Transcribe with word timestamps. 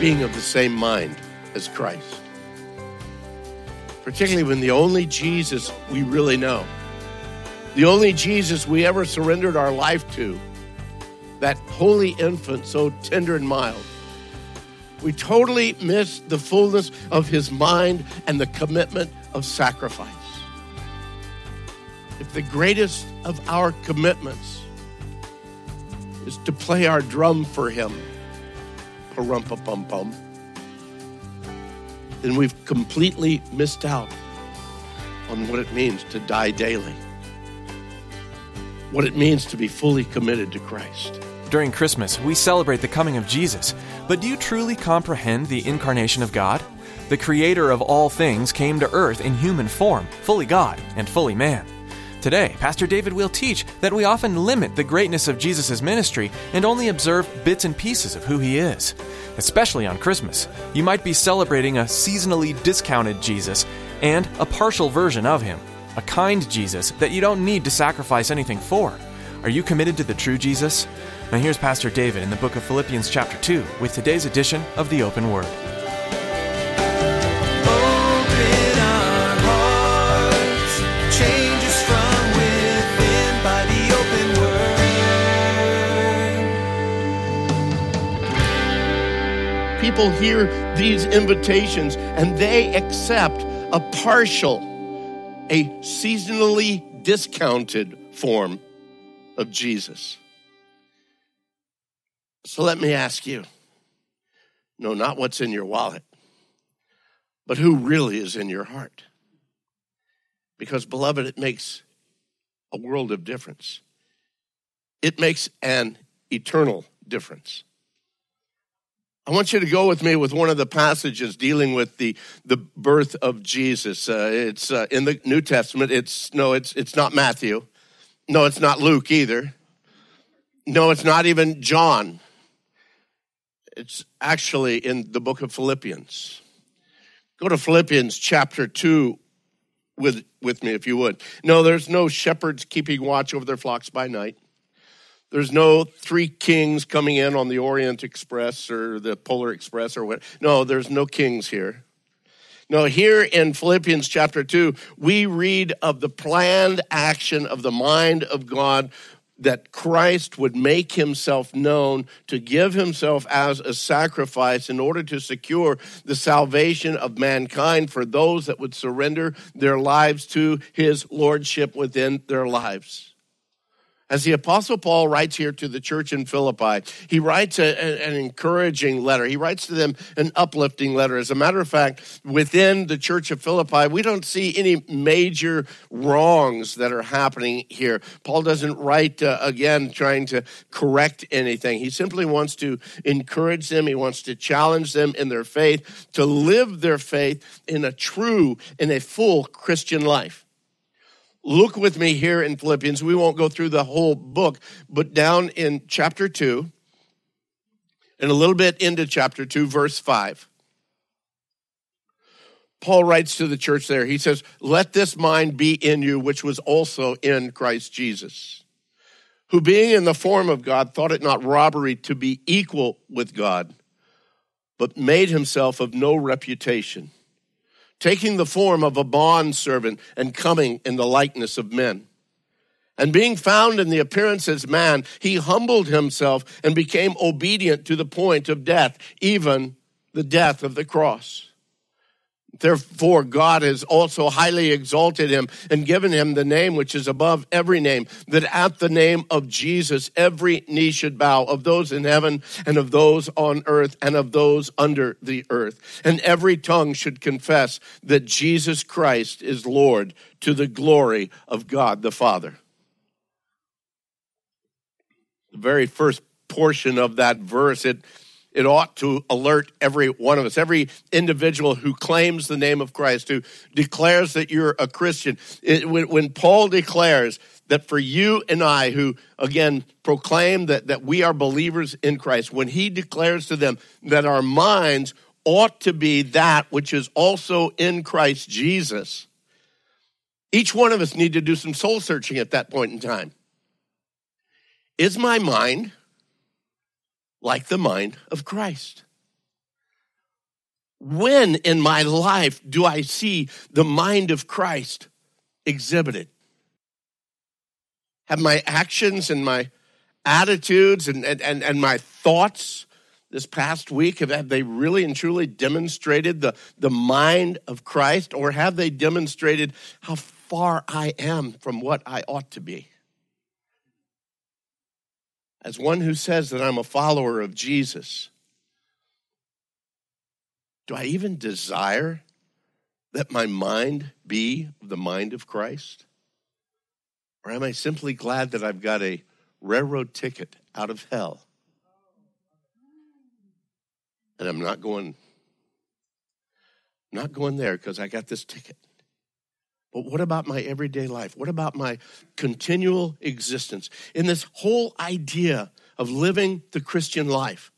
being 0.00 0.22
of 0.22 0.32
the 0.34 0.40
same 0.40 0.74
mind 0.74 1.14
as 1.54 1.68
Christ. 1.68 2.22
Particularly 4.02 4.48
when 4.48 4.60
the 4.60 4.70
only 4.70 5.04
Jesus 5.04 5.70
we 5.90 6.02
really 6.02 6.38
know, 6.38 6.64
the 7.74 7.84
only 7.84 8.14
Jesus 8.14 8.66
we 8.66 8.86
ever 8.86 9.04
surrendered 9.04 9.56
our 9.56 9.70
life 9.70 10.10
to, 10.14 10.40
that 11.40 11.58
holy 11.68 12.12
infant 12.12 12.64
so 12.64 12.88
tender 13.02 13.36
and 13.36 13.46
mild, 13.46 13.82
we 15.02 15.12
totally 15.12 15.76
miss 15.82 16.20
the 16.20 16.38
fullness 16.38 16.90
of 17.10 17.28
his 17.28 17.50
mind 17.50 18.02
and 18.26 18.40
the 18.40 18.46
commitment 18.46 19.12
of 19.34 19.44
sacrifice. 19.44 20.08
If 22.20 22.32
the 22.32 22.42
greatest 22.42 23.06
of 23.26 23.46
our 23.50 23.72
commitments 23.84 24.62
is 26.24 26.38
to 26.38 26.52
play 26.52 26.86
our 26.86 27.02
drum 27.02 27.44
for 27.44 27.68
him, 27.68 27.92
parumpa 29.14 29.62
pum 29.64 29.84
pum, 29.84 30.12
then 32.22 32.36
we've 32.36 32.54
completely 32.64 33.42
missed 33.52 33.84
out 33.84 34.08
on 35.30 35.48
what 35.48 35.58
it 35.58 35.72
means 35.72 36.04
to 36.10 36.20
die 36.20 36.50
daily, 36.50 36.94
what 38.90 39.04
it 39.04 39.16
means 39.16 39.44
to 39.46 39.56
be 39.56 39.68
fully 39.68 40.04
committed 40.04 40.52
to 40.52 40.58
Christ. 40.60 41.20
During 41.50 41.72
Christmas, 41.72 42.20
we 42.20 42.34
celebrate 42.34 42.80
the 42.80 42.88
coming 42.88 43.16
of 43.16 43.26
Jesus. 43.26 43.74
But 44.06 44.20
do 44.20 44.28
you 44.28 44.36
truly 44.36 44.76
comprehend 44.76 45.46
the 45.46 45.66
incarnation 45.66 46.22
of 46.22 46.32
God? 46.32 46.62
The 47.08 47.16
creator 47.16 47.70
of 47.70 47.82
all 47.82 48.08
things 48.08 48.52
came 48.52 48.78
to 48.80 48.92
earth 48.92 49.20
in 49.20 49.34
human 49.34 49.66
form, 49.66 50.06
fully 50.22 50.46
God 50.46 50.80
and 50.94 51.08
fully 51.08 51.34
man. 51.34 51.66
Today, 52.20 52.54
Pastor 52.60 52.86
David 52.86 53.14
will 53.14 53.30
teach 53.30 53.64
that 53.80 53.94
we 53.94 54.04
often 54.04 54.44
limit 54.44 54.76
the 54.76 54.84
greatness 54.84 55.26
of 55.26 55.38
Jesus' 55.38 55.80
ministry 55.80 56.30
and 56.52 56.66
only 56.66 56.88
observe 56.88 57.26
bits 57.44 57.64
and 57.64 57.74
pieces 57.74 58.14
of 58.14 58.24
who 58.24 58.38
he 58.38 58.58
is. 58.58 58.94
Especially 59.38 59.86
on 59.86 59.96
Christmas, 59.96 60.46
you 60.74 60.82
might 60.82 61.02
be 61.02 61.14
celebrating 61.14 61.78
a 61.78 61.84
seasonally 61.84 62.60
discounted 62.62 63.22
Jesus 63.22 63.64
and 64.02 64.28
a 64.38 64.44
partial 64.44 64.90
version 64.90 65.24
of 65.24 65.40
him, 65.40 65.58
a 65.96 66.02
kind 66.02 66.48
Jesus 66.50 66.90
that 66.92 67.10
you 67.10 67.22
don't 67.22 67.44
need 67.44 67.64
to 67.64 67.70
sacrifice 67.70 68.30
anything 68.30 68.58
for. 68.58 68.98
Are 69.42 69.48
you 69.48 69.62
committed 69.62 69.96
to 69.96 70.04
the 70.04 70.12
true 70.12 70.36
Jesus? 70.36 70.86
Now 71.32 71.38
here's 71.38 71.56
Pastor 71.56 71.88
David 71.88 72.22
in 72.22 72.28
the 72.28 72.36
book 72.36 72.54
of 72.54 72.62
Philippians 72.64 73.08
chapter 73.08 73.38
2 73.38 73.64
with 73.80 73.94
today's 73.94 74.26
edition 74.26 74.62
of 74.76 74.90
the 74.90 75.02
Open 75.02 75.32
Word. 75.32 75.46
People 89.80 90.10
hear 90.10 90.44
these 90.76 91.06
invitations 91.06 91.96
and 91.96 92.36
they 92.36 92.74
accept 92.74 93.42
a 93.72 93.80
partial, 94.02 94.58
a 95.48 95.64
seasonally 95.80 97.02
discounted 97.02 97.96
form 98.12 98.60
of 99.38 99.50
Jesus. 99.50 100.18
So 102.44 102.62
let 102.62 102.78
me 102.78 102.92
ask 102.92 103.26
you 103.26 103.44
no, 104.78 104.94
not 104.94 105.18
what's 105.18 105.40
in 105.40 105.50
your 105.50 105.66
wallet, 105.66 106.02
but 107.46 107.58
who 107.58 107.76
really 107.76 108.18
is 108.18 108.34
in 108.34 108.48
your 108.48 108.64
heart. 108.64 109.04
Because, 110.58 110.86
beloved, 110.86 111.26
it 111.26 111.38
makes 111.38 111.82
a 112.72 112.78
world 112.78 113.12
of 113.12 113.24
difference. 113.24 113.80
It 115.02 115.20
makes 115.20 115.50
an 115.62 115.98
eternal 116.30 116.84
difference. 117.06 117.64
I 119.30 119.32
want 119.32 119.52
you 119.52 119.60
to 119.60 119.66
go 119.66 119.86
with 119.86 120.02
me 120.02 120.16
with 120.16 120.32
one 120.32 120.50
of 120.50 120.56
the 120.56 120.66
passages 120.66 121.36
dealing 121.36 121.74
with 121.74 121.98
the, 121.98 122.16
the 122.44 122.56
birth 122.56 123.14
of 123.22 123.44
Jesus. 123.44 124.08
Uh, 124.08 124.28
it's 124.32 124.72
uh, 124.72 124.86
in 124.90 125.04
the 125.04 125.20
New 125.24 125.40
Testament. 125.40 125.92
It's 125.92 126.34
no, 126.34 126.52
it's 126.52 126.72
it's 126.72 126.96
not 126.96 127.14
Matthew. 127.14 127.64
No, 128.28 128.46
it's 128.46 128.58
not 128.58 128.80
Luke 128.80 129.12
either. 129.12 129.54
No, 130.66 130.90
it's 130.90 131.04
not 131.04 131.26
even 131.26 131.62
John. 131.62 132.18
It's 133.76 134.04
actually 134.20 134.78
in 134.78 135.12
the 135.12 135.20
book 135.20 135.42
of 135.42 135.52
Philippians. 135.52 136.42
Go 137.40 137.48
to 137.48 137.56
Philippians 137.56 138.18
chapter 138.18 138.66
2 138.66 139.16
with, 139.96 140.24
with 140.42 140.64
me, 140.64 140.72
if 140.74 140.88
you 140.88 140.96
would. 140.96 141.22
No, 141.44 141.62
there's 141.62 141.88
no 141.88 142.08
shepherds 142.08 142.64
keeping 142.64 143.00
watch 143.00 143.32
over 143.32 143.44
their 143.44 143.56
flocks 143.56 143.90
by 143.90 144.08
night. 144.08 144.36
There's 145.30 145.52
no 145.52 145.84
three 145.84 146.28
kings 146.28 146.84
coming 146.84 147.16
in 147.16 147.36
on 147.36 147.48
the 147.48 147.58
Orient 147.58 148.02
Express 148.02 148.70
or 148.70 148.98
the 148.98 149.16
Polar 149.16 149.52
Express 149.52 149.96
or 149.96 150.04
what. 150.04 150.22
No, 150.40 150.64
there's 150.64 150.90
no 150.90 151.06
kings 151.06 151.48
here. 151.48 151.84
No, 152.68 152.84
here 152.84 153.22
in 153.22 153.52
Philippians 153.52 154.06
chapter 154.06 154.44
2, 154.44 154.74
we 154.96 155.26
read 155.26 155.72
of 155.82 156.00
the 156.00 156.08
planned 156.08 156.80
action 156.90 157.46
of 157.46 157.62
the 157.62 157.72
mind 157.72 158.22
of 158.24 158.46
God 158.46 158.92
that 159.40 159.72
Christ 159.72 160.38
would 160.38 160.54
make 160.54 160.92
himself 160.92 161.54
known 161.54 162.06
to 162.26 162.38
give 162.38 162.74
himself 162.74 163.26
as 163.28 163.58
a 163.58 163.74
sacrifice 163.74 164.68
in 164.68 164.78
order 164.78 165.02
to 165.02 165.18
secure 165.18 165.78
the 166.04 166.14
salvation 166.14 166.96
of 166.96 167.18
mankind 167.18 167.90
for 167.90 168.04
those 168.04 168.46
that 168.46 168.60
would 168.60 168.74
surrender 168.74 169.34
their 169.54 169.78
lives 169.78 170.26
to 170.26 170.60
his 170.72 171.10
lordship 171.10 171.74
within 171.74 172.22
their 172.28 172.46
lives. 172.46 173.09
As 174.10 174.24
the 174.24 174.32
Apostle 174.32 174.76
Paul 174.76 175.06
writes 175.06 175.36
here 175.36 175.52
to 175.52 175.68
the 175.68 175.78
church 175.78 176.12
in 176.12 176.26
Philippi, 176.26 176.84
he 177.08 177.20
writes 177.20 177.60
a, 177.60 178.04
an 178.04 178.16
encouraging 178.16 179.04
letter. 179.04 179.24
He 179.24 179.36
writes 179.36 179.68
to 179.68 179.74
them 179.74 179.94
an 180.16 180.32
uplifting 180.34 180.94
letter. 180.94 181.16
As 181.16 181.30
a 181.30 181.36
matter 181.36 181.60
of 181.60 181.68
fact, 181.68 182.20
within 182.24 182.88
the 182.88 182.98
church 182.98 183.30
of 183.30 183.40
Philippi, 183.40 183.86
we 183.86 184.02
don't 184.02 184.24
see 184.24 184.56
any 184.56 184.84
major 184.88 185.64
wrongs 185.92 186.74
that 186.74 186.92
are 186.92 187.02
happening 187.02 187.66
here. 187.68 188.00
Paul 188.24 188.42
doesn't 188.42 188.76
write, 188.78 189.22
uh, 189.22 189.38
again, 189.40 189.92
trying 189.92 190.26
to 190.26 190.42
correct 190.72 191.24
anything. 191.30 191.78
He 191.78 191.90
simply 191.90 192.26
wants 192.26 192.56
to 192.56 192.80
encourage 193.04 193.68
them, 193.68 193.86
he 193.86 193.94
wants 193.94 194.22
to 194.22 194.34
challenge 194.34 194.92
them 194.92 195.14
in 195.16 195.28
their 195.28 195.44
faith, 195.44 196.08
to 196.14 196.24
live 196.24 196.80
their 196.80 196.98
faith 196.98 197.62
in 197.68 197.84
a 197.84 197.92
true, 197.92 198.58
in 198.80 198.90
a 198.90 198.98
full 198.98 199.44
Christian 199.44 200.04
life. 200.04 200.44
Look 201.42 201.76
with 201.76 201.98
me 201.98 202.14
here 202.14 202.42
in 202.42 202.56
Philippians. 202.56 203.02
We 203.02 203.14
won't 203.14 203.36
go 203.36 203.48
through 203.48 203.70
the 203.70 203.84
whole 203.84 204.14
book, 204.14 204.58
but 204.88 205.14
down 205.14 205.48
in 205.50 205.82
chapter 205.88 206.28
2 206.28 206.70
and 208.18 208.30
a 208.30 208.34
little 208.34 208.54
bit 208.54 208.80
into 208.80 209.06
chapter 209.06 209.46
2, 209.46 209.66
verse 209.66 209.98
5. 209.98 210.46
Paul 212.80 213.04
writes 213.04 213.36
to 213.36 213.46
the 213.46 213.56
church 213.56 213.88
there. 213.88 214.06
He 214.06 214.18
says, 214.18 214.42
Let 214.60 214.92
this 214.92 215.16
mind 215.16 215.56
be 215.56 215.74
in 215.74 216.02
you, 216.02 216.18
which 216.18 216.44
was 216.44 216.58
also 216.60 217.14
in 217.16 217.52
Christ 217.52 217.92
Jesus, 217.92 218.64
who 219.48 219.60
being 219.60 219.90
in 219.90 220.04
the 220.04 220.14
form 220.14 220.48
of 220.48 220.62
God 220.62 220.94
thought 220.94 221.12
it 221.12 221.22
not 221.22 221.44
robbery 221.44 221.96
to 221.96 222.14
be 222.14 222.40
equal 222.46 222.98
with 223.08 223.34
God, 223.34 223.74
but 224.78 224.96
made 224.96 225.28
himself 225.28 225.80
of 225.80 225.94
no 225.94 226.14
reputation 226.16 227.10
taking 228.00 228.36
the 228.36 228.46
form 228.46 228.82
of 228.82 228.96
a 228.96 229.04
bondservant 229.04 230.00
and 230.16 230.34
coming 230.34 230.80
in 230.84 230.96
the 230.96 231.06
likeness 231.06 231.58
of 231.58 231.72
men. 231.72 232.06
And 232.98 233.12
being 233.12 233.36
found 233.36 233.80
in 233.80 233.88
the 233.88 233.98
appearance 233.98 234.48
as 234.48 234.66
man, 234.66 235.04
he 235.20 235.36
humbled 235.36 235.86
himself 235.86 236.44
and 236.64 236.74
became 236.74 237.14
obedient 237.22 237.84
to 237.86 237.96
the 237.96 238.04
point 238.04 238.48
of 238.48 238.64
death, 238.64 238.98
even 239.20 239.76
the 240.12 240.22
death 240.22 240.62
of 240.62 240.74
the 240.74 240.84
cross. 240.84 241.49
Therefore, 242.58 243.24
God 243.24 243.62
has 243.62 243.84
also 243.84 244.28
highly 244.28 244.70
exalted 244.70 245.30
him 245.30 245.48
and 245.70 245.86
given 245.86 246.12
him 246.12 246.34
the 246.34 246.44
name 246.44 246.74
which 246.76 246.94
is 246.94 247.08
above 247.08 247.46
every 247.50 247.80
name, 247.80 248.06
that 248.28 248.44
at 248.54 248.78
the 248.78 248.88
name 248.88 249.24
of 249.30 249.48
Jesus 249.48 250.10
every 250.16 250.64
knee 250.68 250.90
should 250.90 251.16
bow, 251.16 251.44
of 251.44 251.64
those 251.64 251.92
in 251.92 252.04
heaven 252.04 252.42
and 252.66 252.76
of 252.76 252.90
those 252.90 253.30
on 253.36 253.62
earth 253.66 253.96
and 254.02 254.14
of 254.14 254.32
those 254.32 254.70
under 254.76 255.16
the 255.22 255.44
earth. 255.48 256.02
And 256.04 256.20
every 256.20 256.56
tongue 256.56 256.92
should 256.92 257.20
confess 257.20 257.80
that 258.02 258.24
Jesus 258.24 258.82
Christ 258.82 259.42
is 259.42 259.64
Lord 259.64 260.12
to 260.40 260.52
the 260.52 260.66
glory 260.66 261.30
of 261.48 261.66
God 261.66 262.02
the 262.02 262.12
Father. 262.12 262.58
The 265.52 265.58
very 265.58 265.86
first 265.86 266.22
portion 266.48 266.98
of 266.98 267.16
that 267.16 267.38
verse, 267.38 267.84
it 267.84 268.04
it 268.52 268.66
ought 268.66 268.96
to 268.96 269.24
alert 269.30 269.70
every 269.80 270.08
one 270.08 270.38
of 270.38 270.44
us, 270.44 270.58
every 270.58 270.88
individual 271.12 271.76
who 271.76 271.94
claims 271.94 272.48
the 272.48 272.56
name 272.56 272.80
of 272.80 272.92
Christ, 272.92 273.28
who 273.28 273.42
declares 273.74 274.32
that 274.32 274.50
you're 274.50 274.74
a 274.78 274.88
Christian. 274.88 275.38
It, 275.62 275.88
when, 275.88 276.08
when, 276.08 276.30
Paul 276.30 276.68
declares 276.68 277.38
that 277.68 277.86
for 277.86 277.98
you 277.98 278.42
and 278.48 278.62
I, 278.62 278.90
who 278.90 279.14
again 279.38 279.84
proclaim 280.02 280.66
that, 280.66 280.88
that 280.88 281.02
we 281.02 281.22
are 281.22 281.32
believers 281.32 281.94
in 282.02 282.18
Christ, 282.18 282.52
when 282.52 282.68
he 282.68 282.90
declares 282.90 283.46
to 283.46 283.56
them 283.56 283.78
that 284.02 284.26
our 284.26 284.42
minds 284.42 285.14
ought 285.44 285.80
to 285.82 285.92
be 285.92 286.22
that 286.22 286.66
which 286.70 286.92
is 286.92 287.08
also 287.14 287.70
in 287.78 288.02
Christ 288.02 288.48
Jesus, 288.48 289.28
each 290.52 290.74
one 290.74 290.90
of 290.90 291.00
us 291.00 291.14
need 291.14 291.34
to 291.34 291.40
do 291.40 291.54
some 291.54 291.74
soul 291.74 292.00
searching 292.00 292.38
at 292.38 292.50
that 292.50 292.70
point 292.70 292.92
in 292.92 292.98
time. 292.98 293.30
Is 294.98 295.16
my 295.16 295.38
mind 295.38 295.92
like 297.40 297.66
the 297.66 297.78
mind 297.78 298.16
of 298.30 298.44
Christ? 298.44 299.04
When 300.98 301.56
in 301.56 301.80
my 301.80 302.02
life 302.02 302.60
do 302.68 302.84
I 302.84 303.00
see 303.00 303.48
the 303.70 303.84
mind 303.84 304.30
of 304.30 304.46
Christ 304.46 305.08
exhibited? 305.64 306.28
Have 308.26 308.38
my 308.38 308.62
actions 308.66 309.30
and 309.30 309.44
my 309.44 309.70
attitudes 310.24 311.08
and, 311.08 311.24
and, 311.24 311.62
and, 311.62 311.80
my 311.80 311.96
thoughts 311.98 312.86
this 313.30 313.46
past 313.46 313.90
week, 313.90 314.18
have, 314.18 314.30
have 314.30 314.48
they 314.48 314.62
really 314.62 315.02
and 315.04 315.16
truly 315.16 315.46
demonstrated 315.46 316.40
the, 316.40 316.54
the 316.78 316.90
mind 316.90 317.58
of 317.66 317.84
Christ, 317.84 318.34
or 318.34 318.50
have 318.50 318.76
they 318.76 318.90
demonstrated 318.90 319.72
how 320.02 320.16
far 320.16 320.84
I 320.88 321.14
am 321.18 321.52
from 321.52 321.80
what 321.80 322.02
I 322.04 322.22
ought 322.28 322.50
to 322.52 322.60
be? 322.60 322.88
As 325.62 325.78
one 325.78 326.00
who 326.00 326.14
says 326.14 326.50
that 326.50 326.62
I'm 326.62 326.78
a 326.78 326.84
follower 326.84 327.40
of 327.40 327.54
Jesus, 327.54 328.30
do 330.86 330.94
I 330.94 331.04
even 331.04 331.36
desire 331.36 332.22
that 333.12 333.30
my 333.30 333.46
mind 333.46 334.12
be 334.26 334.70
the 334.82 334.96
mind 334.96 335.32
of 335.32 335.46
Christ? 335.46 336.06
Or 337.44 337.52
am 337.52 337.62
I 337.62 337.72
simply 337.72 338.12
glad 338.12 338.52
that 338.52 338.64
I've 338.64 338.80
got 338.80 339.02
a 339.02 339.22
railroad 339.60 340.14
ticket 340.14 340.56
out 340.74 340.90
of 340.90 341.06
hell? 341.10 341.42
And 344.38 344.48
I'm 344.48 344.60
not 344.60 344.80
going 344.80 345.14
not 347.12 347.32
going 347.32 347.56
there 347.56 347.76
because 347.76 347.98
I 347.98 348.08
got 348.08 348.28
this 348.28 348.44
ticket. 348.44 348.76
But 349.92 350.04
what 350.04 350.20
about 350.20 350.46
my 350.46 350.60
everyday 350.60 351.06
life? 351.06 351.36
What 351.36 351.48
about 351.48 351.74
my 351.74 351.98
continual 352.36 353.16
existence? 353.20 353.90
In 354.14 354.26
this 354.26 354.46
whole 354.52 354.94
idea 355.00 355.72
of 355.98 356.10
living 356.10 356.62
the 356.72 356.80
Christian 356.80 357.28
life, 357.28 357.72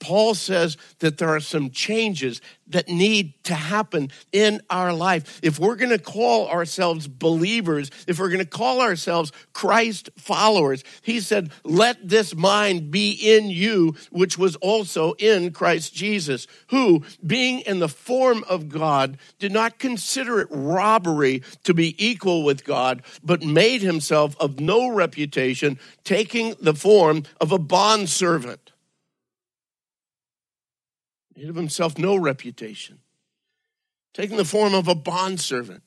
Paul 0.00 0.34
says 0.34 0.76
that 0.98 1.18
there 1.18 1.28
are 1.28 1.40
some 1.40 1.70
changes 1.70 2.40
that 2.68 2.88
need 2.88 3.34
to 3.44 3.54
happen 3.54 4.10
in 4.32 4.60
our 4.70 4.92
life. 4.92 5.40
If 5.42 5.58
we're 5.58 5.76
going 5.76 5.90
to 5.90 5.98
call 5.98 6.48
ourselves 6.48 7.06
believers, 7.06 7.90
if 8.06 8.18
we're 8.18 8.28
going 8.28 8.38
to 8.38 8.46
call 8.46 8.80
ourselves 8.80 9.32
Christ 9.52 10.08
followers, 10.16 10.84
he 11.02 11.20
said, 11.20 11.50
let 11.64 12.08
this 12.08 12.34
mind 12.34 12.90
be 12.90 13.10
in 13.10 13.50
you, 13.50 13.94
which 14.10 14.38
was 14.38 14.56
also 14.56 15.12
in 15.18 15.52
Christ 15.52 15.94
Jesus, 15.94 16.46
who, 16.68 17.02
being 17.24 17.60
in 17.60 17.80
the 17.80 17.88
form 17.88 18.44
of 18.48 18.68
God, 18.68 19.18
did 19.38 19.52
not 19.52 19.78
consider 19.78 20.40
it 20.40 20.48
robbery 20.50 21.42
to 21.64 21.74
be 21.74 21.94
equal 22.04 22.44
with 22.44 22.64
God, 22.64 23.02
but 23.22 23.42
made 23.42 23.82
himself 23.82 24.34
of 24.40 24.60
no 24.60 24.88
reputation, 24.88 25.78
taking 26.04 26.54
the 26.60 26.74
form 26.74 27.24
of 27.40 27.52
a 27.52 27.58
bondservant 27.58 28.69
he 31.40 31.48
of 31.48 31.56
himself 31.56 31.96
no 31.96 32.16
reputation, 32.16 32.98
taking 34.12 34.36
the 34.36 34.44
form 34.44 34.74
of 34.74 34.88
a 34.88 34.94
bondservant. 34.94 35.82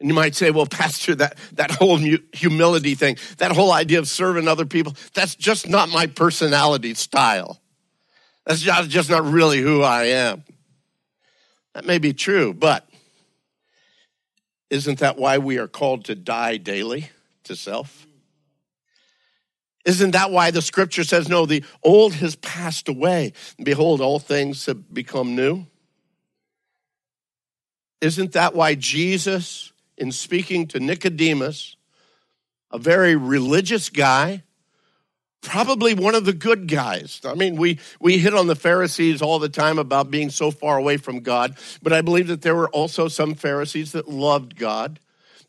And 0.00 0.08
you 0.08 0.14
might 0.14 0.34
say, 0.34 0.50
well, 0.50 0.66
Pastor, 0.66 1.14
that, 1.14 1.38
that 1.52 1.70
whole 1.70 1.96
humility 1.96 2.96
thing, 2.96 3.18
that 3.38 3.52
whole 3.52 3.72
idea 3.72 4.00
of 4.00 4.08
serving 4.08 4.48
other 4.48 4.66
people, 4.66 4.96
that's 5.14 5.36
just 5.36 5.68
not 5.68 5.88
my 5.90 6.08
personality 6.08 6.94
style. 6.94 7.60
That's 8.46 8.62
just 8.62 9.08
not 9.08 9.24
really 9.24 9.60
who 9.60 9.82
I 9.82 10.06
am. 10.06 10.42
That 11.74 11.86
may 11.86 11.98
be 11.98 12.12
true, 12.12 12.52
but 12.52 12.88
isn't 14.70 14.98
that 14.98 15.16
why 15.18 15.38
we 15.38 15.58
are 15.58 15.68
called 15.68 16.06
to 16.06 16.16
die 16.16 16.56
daily 16.56 17.10
to 17.44 17.54
self? 17.54 18.08
Isn't 19.84 20.12
that 20.12 20.30
why 20.30 20.50
the 20.50 20.62
scripture 20.62 21.04
says, 21.04 21.28
no, 21.28 21.44
the 21.44 21.64
old 21.82 22.14
has 22.14 22.36
passed 22.36 22.88
away? 22.88 23.32
Behold, 23.62 24.00
all 24.00 24.18
things 24.18 24.66
have 24.66 24.94
become 24.94 25.34
new? 25.34 25.66
Isn't 28.00 28.32
that 28.32 28.54
why 28.54 28.74
Jesus, 28.74 29.72
in 29.96 30.12
speaking 30.12 30.66
to 30.68 30.80
Nicodemus, 30.80 31.76
a 32.70 32.78
very 32.78 33.16
religious 33.16 33.90
guy, 33.90 34.42
probably 35.42 35.94
one 35.94 36.14
of 36.14 36.24
the 36.24 36.32
good 36.32 36.68
guys. 36.68 37.20
I 37.24 37.34
mean, 37.34 37.56
we, 37.56 37.78
we 38.00 38.18
hit 38.18 38.32
on 38.32 38.46
the 38.46 38.56
Pharisees 38.56 39.20
all 39.20 39.38
the 39.38 39.48
time 39.48 39.78
about 39.78 40.10
being 40.10 40.30
so 40.30 40.50
far 40.50 40.78
away 40.78 40.96
from 40.96 41.20
God, 41.20 41.56
but 41.82 41.92
I 41.92 42.00
believe 42.00 42.28
that 42.28 42.42
there 42.42 42.54
were 42.54 42.70
also 42.70 43.08
some 43.08 43.34
Pharisees 43.34 43.92
that 43.92 44.08
loved 44.08 44.56
God. 44.56 45.00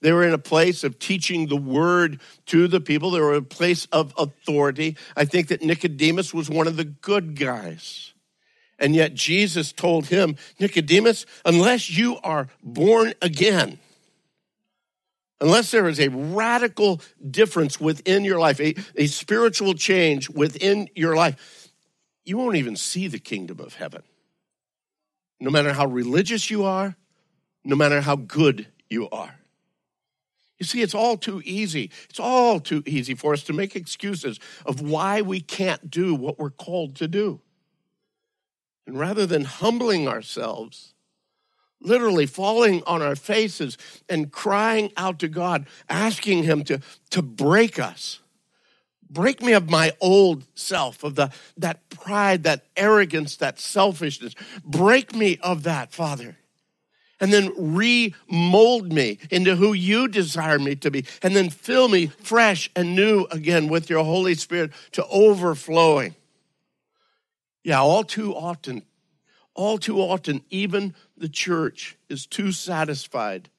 They 0.03 0.11
were 0.11 0.27
in 0.27 0.33
a 0.33 0.37
place 0.37 0.83
of 0.83 0.99
teaching 0.99 1.47
the 1.47 1.55
word 1.55 2.19
to 2.47 2.67
the 2.67 2.81
people. 2.81 3.11
They 3.11 3.21
were 3.21 3.35
a 3.35 3.41
place 3.41 3.87
of 3.93 4.13
authority. 4.17 4.97
I 5.15 5.23
think 5.23 5.47
that 5.47 5.63
Nicodemus 5.63 6.33
was 6.33 6.49
one 6.49 6.67
of 6.67 6.75
the 6.75 6.83
good 6.83 7.39
guys. 7.39 8.13
And 8.77 8.93
yet 8.97 9.13
Jesus 9.13 9.71
told 9.71 10.07
him, 10.07 10.35
Nicodemus, 10.59 11.25
unless 11.45 11.89
you 11.89 12.17
are 12.21 12.49
born 12.61 13.13
again, 13.21 13.79
unless 15.39 15.71
there 15.71 15.87
is 15.87 16.01
a 16.01 16.09
radical 16.09 16.99
difference 17.31 17.79
within 17.79 18.25
your 18.25 18.39
life, 18.39 18.59
a, 18.59 18.75
a 18.97 19.07
spiritual 19.07 19.73
change 19.73 20.29
within 20.29 20.89
your 20.95 21.15
life, 21.15 21.69
you 22.25 22.37
won't 22.37 22.57
even 22.57 22.75
see 22.75 23.07
the 23.07 23.19
kingdom 23.19 23.61
of 23.61 23.75
heaven. 23.75 24.03
No 25.39 25.49
matter 25.49 25.71
how 25.71 25.85
religious 25.85 26.51
you 26.51 26.65
are, 26.65 26.97
no 27.63 27.77
matter 27.77 28.01
how 28.01 28.17
good 28.17 28.67
you 28.89 29.09
are. 29.09 29.39
You 30.63 30.65
see, 30.65 30.81
it's 30.81 30.95
all 30.95 31.17
too 31.17 31.41
easy. 31.43 31.91
It's 32.09 32.21
all 32.21 32.61
too 32.61 32.83
easy 32.85 33.15
for 33.15 33.33
us 33.33 33.43
to 33.43 33.53
make 33.53 33.75
excuses 33.75 34.39
of 34.65 34.79
why 34.79 35.21
we 35.21 35.41
can't 35.41 35.91
do 35.91 36.15
what 36.15 36.39
we're 36.39 36.51
called 36.51 36.95
to 36.95 37.07
do. 37.09 37.41
And 38.87 38.97
rather 38.97 39.25
than 39.25 39.43
humbling 39.43 40.07
ourselves, 40.07 40.93
literally 41.81 42.25
falling 42.25 42.81
on 42.87 43.01
our 43.01 43.17
faces 43.17 43.77
and 44.07 44.31
crying 44.31 44.93
out 44.95 45.19
to 45.19 45.27
God, 45.27 45.67
asking 45.89 46.43
Him 46.43 46.63
to, 46.63 46.79
to 47.09 47.21
break 47.21 47.77
us, 47.77 48.21
break 49.09 49.41
me 49.41 49.51
of 49.51 49.69
my 49.69 49.91
old 49.99 50.45
self, 50.55 51.03
of 51.03 51.15
the, 51.15 51.29
that 51.57 51.89
pride, 51.89 52.43
that 52.43 52.63
arrogance, 52.77 53.35
that 53.35 53.59
selfishness. 53.59 54.33
Break 54.63 55.13
me 55.13 55.39
of 55.39 55.63
that, 55.63 55.91
Father 55.91 56.37
and 57.19 57.31
then 57.31 57.53
remold 57.57 58.91
me 58.91 59.19
into 59.29 59.55
who 59.55 59.73
you 59.73 60.07
desire 60.07 60.59
me 60.59 60.75
to 60.77 60.91
be, 60.91 61.05
and 61.21 61.35
then 61.35 61.49
fill 61.49 61.87
me 61.87 62.07
fresh 62.07 62.69
and 62.75 62.95
new 62.95 63.25
again 63.31 63.67
with 63.67 63.89
your 63.89 64.03
Holy 64.03 64.35
Spirit 64.35 64.71
to 64.91 65.05
overflowing. 65.07 66.15
Yeah, 67.63 67.81
all 67.81 68.03
too 68.03 68.35
often, 68.35 68.83
all 69.53 69.77
too 69.77 69.99
often, 69.99 70.43
even 70.49 70.95
the 71.15 71.29
church 71.29 71.97
is 72.09 72.25
too 72.25 72.51
satisfied 72.51 73.49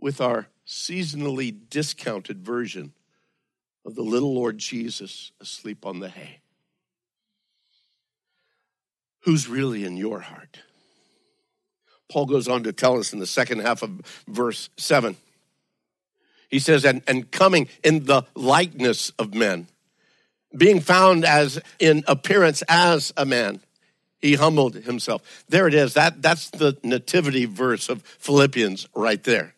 with 0.00 0.20
our 0.20 0.48
seasonally 0.66 1.56
discounted 1.70 2.44
version 2.44 2.92
of 3.84 3.94
the 3.94 4.02
little 4.02 4.34
Lord 4.34 4.58
Jesus 4.58 5.32
asleep 5.40 5.86
on 5.86 6.00
the 6.00 6.08
hay. 6.08 6.40
Who's 9.20 9.48
really 9.48 9.84
in 9.84 9.96
your 9.96 10.20
heart? 10.20 10.60
Paul 12.08 12.26
goes 12.26 12.48
on 12.48 12.62
to 12.64 12.72
tell 12.72 12.98
us 12.98 13.12
in 13.12 13.18
the 13.18 13.26
second 13.26 13.60
half 13.60 13.82
of 13.82 13.90
verse 14.26 14.70
7. 14.76 15.16
He 16.50 16.58
says, 16.58 16.84
and, 16.84 17.02
and 17.06 17.30
coming 17.30 17.68
in 17.84 18.04
the 18.04 18.22
likeness 18.34 19.10
of 19.18 19.34
men, 19.34 19.68
being 20.56 20.80
found 20.80 21.24
as 21.24 21.60
in 21.78 22.04
appearance 22.06 22.62
as 22.68 23.12
a 23.16 23.26
man. 23.26 23.60
He 24.20 24.34
humbled 24.34 24.74
himself. 24.74 25.44
There 25.48 25.68
it 25.68 25.74
is. 25.74 25.94
That, 25.94 26.22
that's 26.22 26.50
the 26.50 26.76
nativity 26.82 27.44
verse 27.44 27.88
of 27.88 28.02
Philippians 28.02 28.88
right 28.94 29.22
there. 29.22 29.54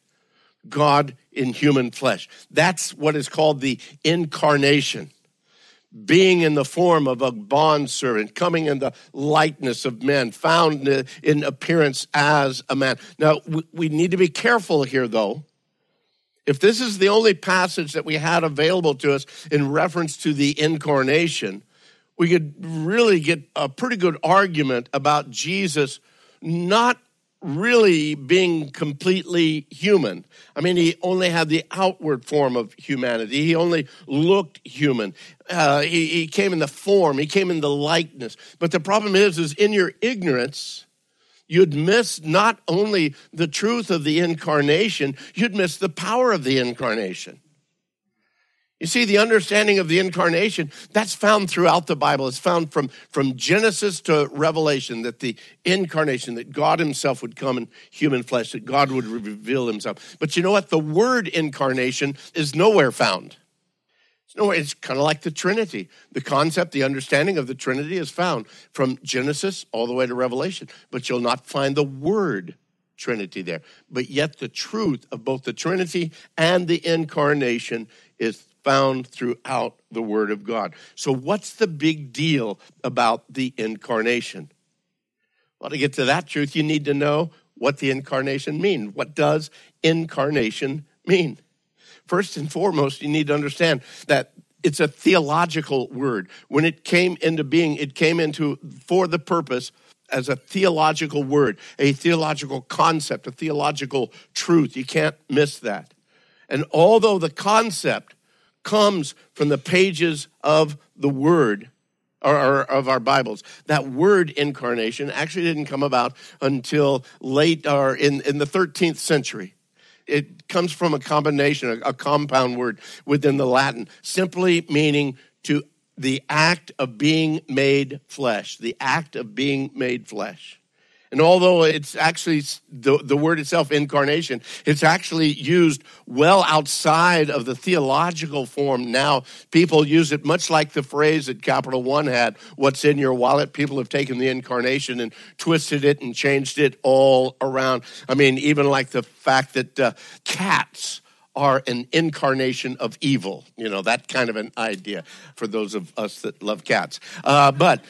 God 0.69 1.16
in 1.33 1.52
human 1.52 1.92
flesh. 1.92 2.28
That's 2.50 2.92
what 2.92 3.16
is 3.16 3.28
called 3.28 3.61
the 3.61 3.78
incarnation. 4.04 5.11
Being 6.04 6.42
in 6.42 6.54
the 6.54 6.64
form 6.64 7.09
of 7.09 7.20
a 7.20 7.32
bondservant, 7.32 8.35
coming 8.37 8.66
in 8.66 8.78
the 8.78 8.92
likeness 9.12 9.85
of 9.85 10.02
men, 10.02 10.30
found 10.30 10.87
in 11.23 11.42
appearance 11.42 12.06
as 12.14 12.62
a 12.68 12.76
man. 12.76 12.97
Now, 13.18 13.40
we 13.73 13.88
need 13.88 14.12
to 14.12 14.16
be 14.16 14.28
careful 14.28 14.85
here, 14.85 15.09
though. 15.09 15.44
If 16.47 16.61
this 16.61 16.80
is 16.80 16.99
the 16.99 17.09
only 17.09 17.35
passage 17.35 17.92
that 17.92 18.04
we 18.04 18.16
had 18.16 18.44
available 18.44 18.94
to 18.97 19.12
us 19.12 19.26
in 19.50 19.70
reference 19.70 20.16
to 20.18 20.32
the 20.32 20.59
incarnation, 20.61 21.62
we 22.16 22.28
could 22.28 22.54
really 22.59 23.18
get 23.18 23.42
a 23.56 23.68
pretty 23.68 23.97
good 23.97 24.16
argument 24.23 24.88
about 24.92 25.30
Jesus 25.30 26.00
not 26.42 26.99
really 27.42 28.14
being 28.14 28.70
completely 28.70 29.66
human. 29.70 30.26
I 30.54 30.61
mean, 30.61 30.76
he 30.76 30.97
only 31.02 31.30
had 31.30 31.49
the 31.49 31.64
outward 31.70 32.25
form 32.25 32.56
of 32.56 32.75
humanity. 32.75 33.44
He 33.44 33.54
only 33.54 33.88
looked 34.06 34.61
human. 34.66 35.14
Uh, 35.49 35.80
he, 35.80 36.06
he 36.06 36.26
came 36.26 36.52
in 36.52 36.59
the 36.59 36.68
form. 36.68 37.18
He 37.18 37.26
came 37.26 37.50
in 37.50 37.61
the 37.61 37.70
likeness. 37.70 38.37
But 38.59 38.73
the 38.73 38.80
problem 38.80 39.16
is, 39.16 39.38
is 39.38 39.54
in 39.54 39.73
your 39.73 39.92
ignorance, 40.02 40.87
you'd 41.49 41.75
miss 41.75 42.23
not 42.23 42.61
only 42.68 43.14
the 43.32 43.49
truth 43.49 43.90
of 43.90 44.04
the 44.04 44.20
incarnation, 44.20 45.16
you'd 45.35 45.54
miss 45.54 45.78
the 45.78 45.88
power 45.88 46.32
of 46.32 46.44
the 46.44 46.59
incarnation. 46.59 47.40
You 48.80 48.87
see, 48.87 49.04
the 49.04 49.18
understanding 49.18 49.78
of 49.78 49.88
the 49.88 49.99
incarnation, 49.99 50.72
that's 50.92 51.14
found 51.14 51.50
throughout 51.50 51.87
the 51.87 51.96
Bible. 51.96 52.26
It's 52.26 52.38
found 52.38 52.72
from, 52.72 52.88
from 53.10 53.37
Genesis 53.37 54.00
to 54.02 54.30
Revelation 54.32 55.02
that 55.02 55.20
the 55.20 55.37
incarnation, 55.66 56.34
that 56.37 56.50
God 56.50 56.78
Himself 56.78 57.20
would 57.20 57.37
come 57.37 57.58
in 57.58 57.68
human 57.90 58.22
flesh, 58.22 58.52
that 58.52 58.64
God 58.64 58.90
would 58.90 59.04
reveal 59.04 59.66
Himself. 59.66 60.16
But 60.18 60.34
you 60.34 60.42
know 60.42 60.50
what? 60.50 60.70
The 60.70 60.78
word 60.78 61.28
incarnation 61.28 62.16
is 62.34 62.54
nowhere 62.54 62.90
found. 62.90 63.37
It's 64.25 64.34
nowhere. 64.34 64.56
It's 64.56 64.72
kind 64.72 64.99
of 64.99 65.04
like 65.04 65.20
the 65.20 65.30
Trinity. 65.30 65.90
The 66.12 66.22
concept, 66.22 66.72
the 66.72 66.82
understanding 66.84 67.37
of 67.37 67.49
the 67.49 67.54
Trinity 67.54 67.99
is 67.99 68.10
found 68.10 68.46
from 68.72 68.99
Genesis 69.02 69.66
all 69.72 69.87
the 69.88 69.92
way 69.92 70.06
to 70.06 70.14
Revelation, 70.14 70.68
but 70.90 71.06
you'll 71.06 71.20
not 71.20 71.46
find 71.46 71.76
the 71.76 71.84
word 71.84 72.54
Trinity 72.96 73.42
there. 73.42 73.60
But 73.90 74.08
yet, 74.08 74.38
the 74.38 74.49
truth 74.49 75.04
of 75.12 75.22
both 75.22 75.42
the 75.42 75.52
Trinity 75.52 76.12
and 76.38 76.66
the 76.66 76.87
incarnation 76.87 77.87
is 78.18 78.46
found 78.62 79.07
throughout 79.07 79.81
the 79.90 80.02
Word 80.02 80.31
of 80.31 80.45
God. 80.45 80.75
So, 80.95 81.12
what's 81.12 81.55
the 81.55 81.67
big 81.67 82.12
deal 82.12 82.59
about 82.85 83.25
the 83.33 83.52
incarnation? 83.57 84.50
Well, 85.59 85.71
to 85.71 85.79
get 85.79 85.93
to 85.95 86.05
that 86.07 86.26
truth, 86.26 86.57
you 86.57 86.62
need 86.62 86.85
to 86.87 86.95
know 86.95 87.31
what 87.55 87.79
the 87.79 87.90
incarnation 87.90 88.61
means. 88.61 88.95
What 88.95 89.14
does 89.14 89.50
incarnation 89.83 90.87
mean? 91.07 91.38
First 92.07 92.37
and 92.37 92.50
foremost, 92.50 93.02
you 93.02 93.09
need 93.09 93.26
to 93.26 93.35
understand 93.35 93.83
that 94.07 94.33
it's 94.62 94.81
a 94.81 94.88
theological 94.88 95.88
word. 95.88 96.29
When 96.49 96.64
it 96.64 96.85
came 96.85 97.17
into 97.21 97.45
being, 97.45 97.76
it 97.76 97.95
came 97.95 98.21
into 98.21 98.59
for 98.87 99.07
the 99.07 99.19
purpose 99.19 99.73
as 100.11 100.29
a 100.29 100.37
theological 100.37 101.23
word, 101.23 101.59
a 101.79 101.93
theological 101.93 102.62
concept, 102.62 103.26
a 103.26 103.31
theological 103.31 104.12
truth. 104.35 104.76
You 104.76 104.85
can't 104.85 105.14
miss 105.29 105.59
that. 105.61 105.95
And 106.49 106.64
although 106.73 107.19
the 107.19 107.31
concept 107.31 108.14
comes 108.62 109.14
from 109.33 109.49
the 109.49 109.59
pages 109.59 110.29
of 110.43 110.76
the 110.97 111.09
Word 111.09 111.71
or, 112.23 112.35
or, 112.35 112.62
of 112.62 112.88
our 112.88 113.00
Bibles. 113.00 113.43
That 113.67 113.88
word 113.88 114.31
incarnation 114.31 115.11
actually 115.11 115.45
didn't 115.45 115.67
come 115.67 115.83
about 115.83 116.17
until 116.40 117.05
late 117.21 117.67
or 117.67 117.95
in, 117.95 118.21
in 118.23 118.38
the 118.38 118.47
13th 118.47 118.97
century. 118.97 119.55
It 120.07 120.49
comes 120.49 120.73
from 120.73 120.93
a 120.93 120.99
combination, 120.99 121.71
a, 121.71 121.90
a 121.90 121.93
compound 121.95 122.57
word 122.57 122.81
within 123.07 123.37
the 123.37 123.47
Latin, 123.47 123.88
simply 124.02 124.67
meaning 124.69 125.17
to 125.45 125.62
the 125.97 126.23
act 126.29 126.73
of 126.79 126.99
being 126.99 127.40
made 127.49 128.00
flesh, 128.07 128.59
the 128.59 128.76
act 128.81 129.17
of 129.17 129.35
being 129.35 129.71
made 129.75 130.09
flesh. 130.09 130.60
And 131.12 131.21
although 131.21 131.64
it's 131.64 131.97
actually 131.97 132.43
the, 132.71 132.99
the 133.02 133.17
word 133.17 133.40
itself, 133.40 133.73
incarnation, 133.73 134.43
it's 134.64 134.85
actually 134.85 135.29
used 135.29 135.83
well 136.07 136.45
outside 136.47 137.31
of 137.31 137.47
the 137.47 137.57
theological 137.57 138.47
form 138.47 138.93
now. 138.93 139.25
People 139.50 139.85
use 139.87 140.12
it 140.12 140.25
much 140.25 140.50
like 140.50 140.73
the 140.73 140.85
phrase 140.85 141.26
that 141.26 141.43
Capital 141.43 141.83
One 141.83 142.07
had, 142.07 142.37
what's 142.55 142.85
in 142.85 142.97
your 142.97 143.14
wallet. 143.14 143.52
People 143.52 143.79
have 143.79 143.88
taken 143.88 144.19
the 144.19 144.29
incarnation 144.29 145.00
and 145.00 145.12
twisted 145.37 145.85
it 145.85 146.00
and 146.00 146.14
changed 146.14 146.59
it 146.59 146.79
all 146.85 147.37
around. 147.40 147.83
I 148.09 148.14
mean, 148.14 148.38
even 148.38 148.67
like 148.67 148.90
the 148.90 149.02
fact 149.02 149.55
that 149.55 149.81
uh, 149.81 149.93
cats 150.25 151.00
are 151.37 151.62
an 151.67 151.88
incarnation 151.93 152.76
of 152.79 152.99
evil. 153.00 153.45
You 153.57 153.69
know, 153.69 153.83
that 153.83 154.09
kind 154.09 154.29
of 154.29 154.37
an 154.37 154.52
idea 154.59 155.05
for 155.37 155.47
those 155.47 155.75
of 155.75 155.93
us 155.97 156.21
that 156.23 156.43
love 156.43 156.64
cats. 156.64 157.00
Uh, 157.25 157.52
but 157.52 157.83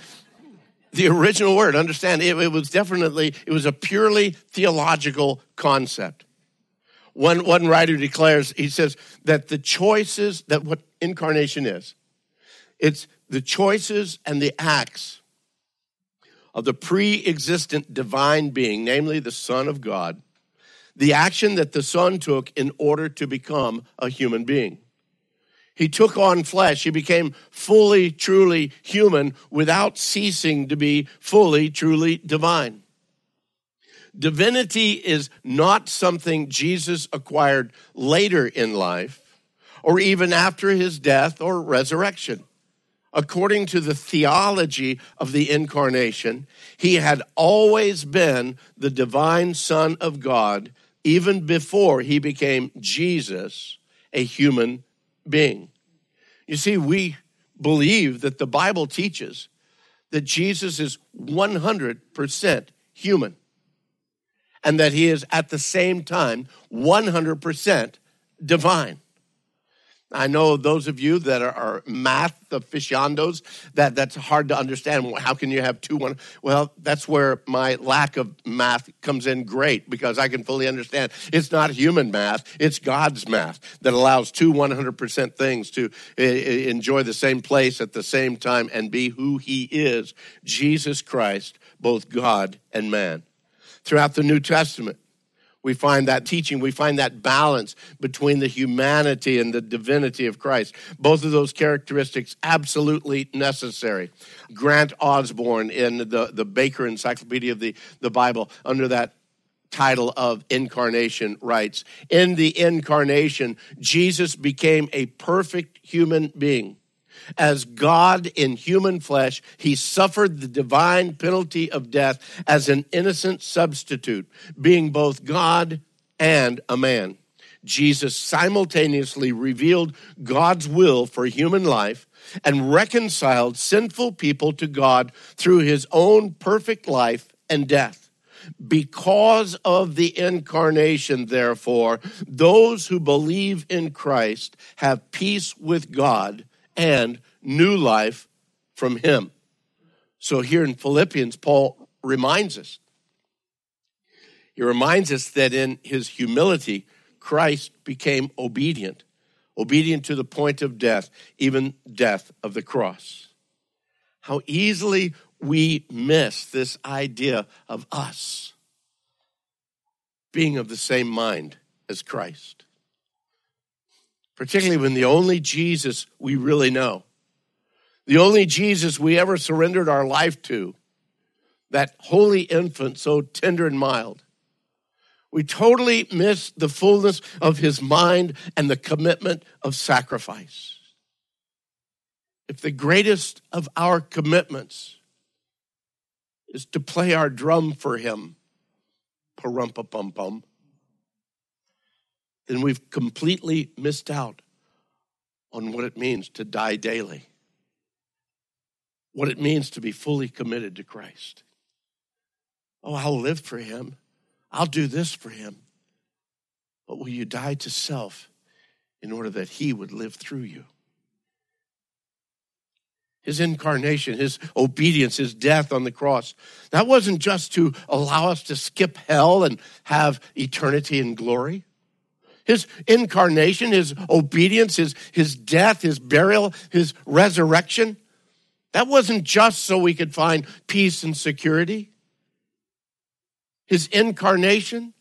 the 0.92 1.08
original 1.08 1.56
word. 1.56 1.76
Understand, 1.76 2.22
it, 2.22 2.36
it, 2.38 2.52
was 2.52 2.70
definitely, 2.70 3.34
it 3.46 3.52
was 3.52 3.66
a 3.66 3.72
purely 3.72 4.30
theological 4.30 5.40
concept. 5.56 6.24
One, 7.12 7.44
one 7.44 7.66
writer 7.66 7.96
declares, 7.96 8.52
he 8.56 8.68
says 8.68 8.96
that 9.24 9.48
the 9.48 9.58
choices, 9.58 10.42
that 10.48 10.64
what 10.64 10.80
incarnation 11.00 11.66
is, 11.66 11.94
it's 12.78 13.06
the 13.28 13.40
choices 13.40 14.18
and 14.24 14.40
the 14.40 14.54
acts 14.58 15.20
of 16.54 16.64
the 16.64 16.74
pre 16.74 17.24
existent 17.26 17.92
divine 17.92 18.50
being, 18.50 18.84
namely 18.84 19.18
the 19.18 19.30
Son 19.30 19.68
of 19.68 19.80
God, 19.80 20.22
the 20.96 21.12
action 21.12 21.54
that 21.56 21.72
the 21.72 21.82
Son 21.82 22.18
took 22.18 22.52
in 22.56 22.72
order 22.78 23.08
to 23.08 23.26
become 23.26 23.84
a 23.98 24.08
human 24.08 24.44
being. 24.44 24.78
He 25.80 25.88
took 25.88 26.18
on 26.18 26.44
flesh. 26.44 26.84
He 26.84 26.90
became 26.90 27.34
fully, 27.50 28.10
truly 28.10 28.70
human 28.82 29.34
without 29.48 29.96
ceasing 29.96 30.68
to 30.68 30.76
be 30.76 31.08
fully, 31.20 31.70
truly 31.70 32.18
divine. 32.18 32.82
Divinity 34.16 34.92
is 34.92 35.30
not 35.42 35.88
something 35.88 36.50
Jesus 36.50 37.08
acquired 37.14 37.72
later 37.94 38.46
in 38.46 38.74
life 38.74 39.22
or 39.82 39.98
even 39.98 40.34
after 40.34 40.68
his 40.68 40.98
death 40.98 41.40
or 41.40 41.62
resurrection. 41.62 42.44
According 43.14 43.64
to 43.66 43.80
the 43.80 43.94
theology 43.94 45.00
of 45.16 45.32
the 45.32 45.50
incarnation, 45.50 46.46
he 46.76 46.96
had 46.96 47.22
always 47.36 48.04
been 48.04 48.58
the 48.76 48.90
divine 48.90 49.54
Son 49.54 49.96
of 49.98 50.20
God 50.20 50.72
even 51.04 51.46
before 51.46 52.02
he 52.02 52.18
became 52.18 52.70
Jesus, 52.78 53.78
a 54.12 54.22
human 54.22 54.84
being. 55.26 55.69
You 56.50 56.56
see, 56.56 56.76
we 56.76 57.16
believe 57.60 58.22
that 58.22 58.38
the 58.38 58.46
Bible 58.46 58.88
teaches 58.88 59.48
that 60.10 60.22
Jesus 60.22 60.80
is 60.80 60.98
100% 61.16 62.66
human 62.92 63.36
and 64.64 64.80
that 64.80 64.92
he 64.92 65.06
is 65.06 65.24
at 65.30 65.50
the 65.50 65.60
same 65.60 66.02
time 66.02 66.48
100% 66.72 67.94
divine. 68.44 69.00
I 70.12 70.26
know 70.26 70.56
those 70.56 70.88
of 70.88 70.98
you 70.98 71.20
that 71.20 71.40
are, 71.40 71.52
are, 71.52 71.82
math 71.86 72.34
aficionados 72.52 73.42
that 73.74 73.94
that's 73.94 74.16
hard 74.16 74.48
to 74.48 74.58
understand. 74.58 75.16
How 75.18 75.34
can 75.34 75.50
you 75.50 75.62
have 75.62 75.80
two 75.80 75.96
one? 75.96 76.16
Well, 76.42 76.72
that's 76.78 77.06
where 77.06 77.42
my 77.46 77.76
lack 77.76 78.16
of 78.16 78.34
math 78.44 78.90
comes 79.02 79.26
in 79.26 79.44
great 79.44 79.88
because 79.88 80.18
I 80.18 80.28
can 80.28 80.42
fully 80.42 80.66
understand. 80.66 81.12
It's 81.32 81.52
not 81.52 81.70
human 81.70 82.10
math; 82.10 82.56
it's 82.58 82.80
God's 82.80 83.28
math 83.28 83.60
that 83.82 83.92
allows 83.92 84.32
two 84.32 84.52
100% 84.52 85.36
things 85.36 85.70
to 85.72 85.90
uh, 86.18 86.22
enjoy 86.22 87.04
the 87.04 87.14
same 87.14 87.40
place 87.40 87.80
at 87.80 87.92
the 87.92 88.02
same 88.02 88.36
time 88.36 88.68
and 88.72 88.90
be 88.90 89.10
who 89.10 89.38
He 89.38 89.64
is, 89.64 90.12
Jesus 90.42 91.02
Christ, 91.02 91.58
both 91.80 92.08
God 92.08 92.58
and 92.72 92.90
man. 92.90 93.22
Throughout 93.84 94.14
the 94.14 94.22
New 94.22 94.40
Testament, 94.40 94.98
we 95.62 95.74
find 95.74 96.08
that 96.08 96.24
teaching, 96.26 96.58
we 96.60 96.70
find 96.70 96.98
that 96.98 97.22
balance 97.22 97.76
between 98.00 98.38
the 98.38 98.46
humanity 98.46 99.38
and 99.38 99.52
the 99.52 99.60
divinity 99.60 100.26
of 100.26 100.38
Christ. 100.38 100.74
Both 100.98 101.24
of 101.24 101.32
those 101.32 101.52
characteristics 101.52 102.36
absolutely 102.42 103.28
necessary. 103.34 104.10
Grant 104.54 104.92
Osborne 105.00 105.70
in 105.70 105.98
the, 105.98 106.30
the 106.32 106.44
Baker 106.44 106.86
Encyclopedia 106.86 107.52
of 107.52 107.60
the, 107.60 107.74
the 108.00 108.10
Bible, 108.10 108.50
under 108.64 108.88
that 108.88 109.14
title 109.70 110.12
of 110.16 110.44
incarnation, 110.50 111.36
writes 111.40 111.84
In 112.08 112.34
the 112.34 112.58
incarnation, 112.58 113.56
Jesus 113.78 114.36
became 114.36 114.88
a 114.92 115.06
perfect 115.06 115.78
human 115.82 116.32
being 116.36 116.76
as 117.38 117.64
God 117.64 118.26
in 118.28 118.56
human 118.56 119.00
flesh, 119.00 119.42
he 119.56 119.74
suffered 119.74 120.40
the 120.40 120.48
divine 120.48 121.14
penalty 121.14 121.70
of 121.70 121.90
death 121.90 122.42
as 122.46 122.68
an 122.68 122.84
innocent 122.92 123.42
substitute, 123.42 124.28
being 124.60 124.90
both 124.90 125.24
God 125.24 125.80
and 126.18 126.60
a 126.68 126.76
man. 126.76 127.16
Jesus 127.64 128.16
simultaneously 128.16 129.32
revealed 129.32 129.94
God's 130.22 130.68
will 130.68 131.06
for 131.06 131.26
human 131.26 131.64
life 131.64 132.06
and 132.44 132.72
reconciled 132.72 133.56
sinful 133.56 134.12
people 134.12 134.52
to 134.54 134.66
God 134.66 135.12
through 135.36 135.58
his 135.58 135.86
own 135.92 136.32
perfect 136.32 136.88
life 136.88 137.28
and 137.48 137.68
death. 137.68 138.10
Because 138.66 139.54
of 139.64 139.96
the 139.96 140.18
incarnation, 140.18 141.26
therefore, 141.26 142.00
those 142.26 142.86
who 142.86 142.98
believe 142.98 143.66
in 143.68 143.90
Christ 143.90 144.56
have 144.76 145.10
peace 145.10 145.54
with 145.58 145.92
God 145.92 146.46
and 146.80 147.20
new 147.42 147.76
life 147.76 148.26
from 148.74 148.96
him. 148.96 149.30
So 150.18 150.40
here 150.40 150.64
in 150.64 150.74
Philippians, 150.74 151.36
Paul 151.36 151.76
reminds 152.02 152.56
us. 152.56 152.78
He 154.54 154.62
reminds 154.62 155.12
us 155.12 155.28
that 155.32 155.52
in 155.52 155.78
his 155.82 156.08
humility, 156.08 156.86
Christ 157.18 157.72
became 157.84 158.30
obedient, 158.38 159.04
obedient 159.58 160.06
to 160.06 160.14
the 160.14 160.24
point 160.24 160.62
of 160.62 160.78
death, 160.78 161.10
even 161.36 161.74
death 161.92 162.32
of 162.42 162.54
the 162.54 162.62
cross. 162.62 163.28
How 164.20 164.40
easily 164.46 165.12
we 165.38 165.84
miss 165.90 166.46
this 166.46 166.78
idea 166.82 167.46
of 167.68 167.86
us 167.92 168.54
being 170.32 170.56
of 170.56 170.68
the 170.68 170.78
same 170.78 171.08
mind 171.08 171.58
as 171.90 172.00
Christ. 172.00 172.64
Particularly 174.40 174.78
when 174.80 174.94
the 174.94 175.04
only 175.04 175.38
Jesus 175.38 176.06
we 176.18 176.34
really 176.34 176.70
know, 176.70 177.04
the 178.06 178.16
only 178.16 178.46
Jesus 178.46 178.98
we 178.98 179.18
ever 179.18 179.36
surrendered 179.36 179.86
our 179.86 180.06
life 180.06 180.40
to, 180.44 180.74
that 181.70 181.94
holy 181.98 182.40
infant 182.44 182.98
so 182.98 183.20
tender 183.20 183.66
and 183.66 183.78
mild, 183.78 184.24
we 185.30 185.44
totally 185.44 186.08
miss 186.10 186.52
the 186.52 186.70
fullness 186.70 187.20
of 187.42 187.58
his 187.58 187.82
mind 187.82 188.32
and 188.56 188.70
the 188.70 188.78
commitment 188.78 189.44
of 189.60 189.74
sacrifice. 189.74 190.78
If 192.48 192.62
the 192.62 192.70
greatest 192.70 193.42
of 193.52 193.68
our 193.76 194.00
commitments 194.00 194.96
is 196.48 196.64
to 196.64 196.80
play 196.80 197.12
our 197.12 197.28
drum 197.28 197.74
for 197.74 197.98
him, 197.98 198.36
parumpa 199.38 199.90
pum 199.90 200.12
pum, 200.12 200.44
then 202.50 202.62
we've 202.62 202.90
completely 202.90 203.70
missed 203.78 204.10
out 204.10 204.42
on 205.52 205.70
what 205.70 205.84
it 205.84 205.96
means 205.96 206.28
to 206.30 206.44
die 206.44 206.74
daily, 206.74 207.28
what 209.12 209.28
it 209.28 209.40
means 209.40 209.70
to 209.70 209.80
be 209.80 209.92
fully 209.92 210.28
committed 210.28 210.74
to 210.74 210.82
Christ. 210.82 211.44
Oh, 212.82 212.94
I'll 212.94 213.20
live 213.20 213.38
for 213.38 213.58
him. 213.58 213.94
I'll 214.50 214.66
do 214.66 214.88
this 214.88 215.12
for 215.12 215.28
him. 215.28 215.58
But 216.88 216.98
will 216.98 217.08
you 217.08 217.24
die 217.24 217.54
to 217.54 217.70
self 217.70 218.28
in 219.00 219.12
order 219.12 219.30
that 219.30 219.48
he 219.48 219.72
would 219.72 219.92
live 219.92 220.16
through 220.16 220.40
you? 220.40 220.64
His 223.22 223.38
incarnation, 223.38 224.18
his 224.18 224.40
obedience, 224.56 225.18
his 225.18 225.34
death 225.34 225.72
on 225.72 225.84
the 225.84 225.92
cross. 225.92 226.34
That 226.72 226.88
wasn't 226.88 227.20
just 227.20 227.52
to 227.52 227.74
allow 227.88 228.30
us 228.30 228.42
to 228.44 228.56
skip 228.56 228.96
hell 228.96 229.44
and 229.44 229.60
have 229.84 230.20
eternity 230.34 230.98
in 230.98 231.14
glory. 231.14 231.64
His 232.50 232.66
incarnation, 232.88 233.70
his 233.70 233.94
obedience, 234.08 234.74
his, 234.74 234.96
his 235.12 235.36
death, 235.36 235.82
his 235.82 236.00
burial, 236.00 236.52
his 236.70 236.94
resurrection, 237.06 237.96
that 238.72 238.88
wasn't 238.88 239.22
just 239.22 239.62
so 239.62 239.78
we 239.78 239.94
could 239.94 240.12
find 240.12 240.44
peace 240.66 241.04
and 241.04 241.16
security 241.16 241.92
his 243.66 243.86
incarnation, 243.86 244.94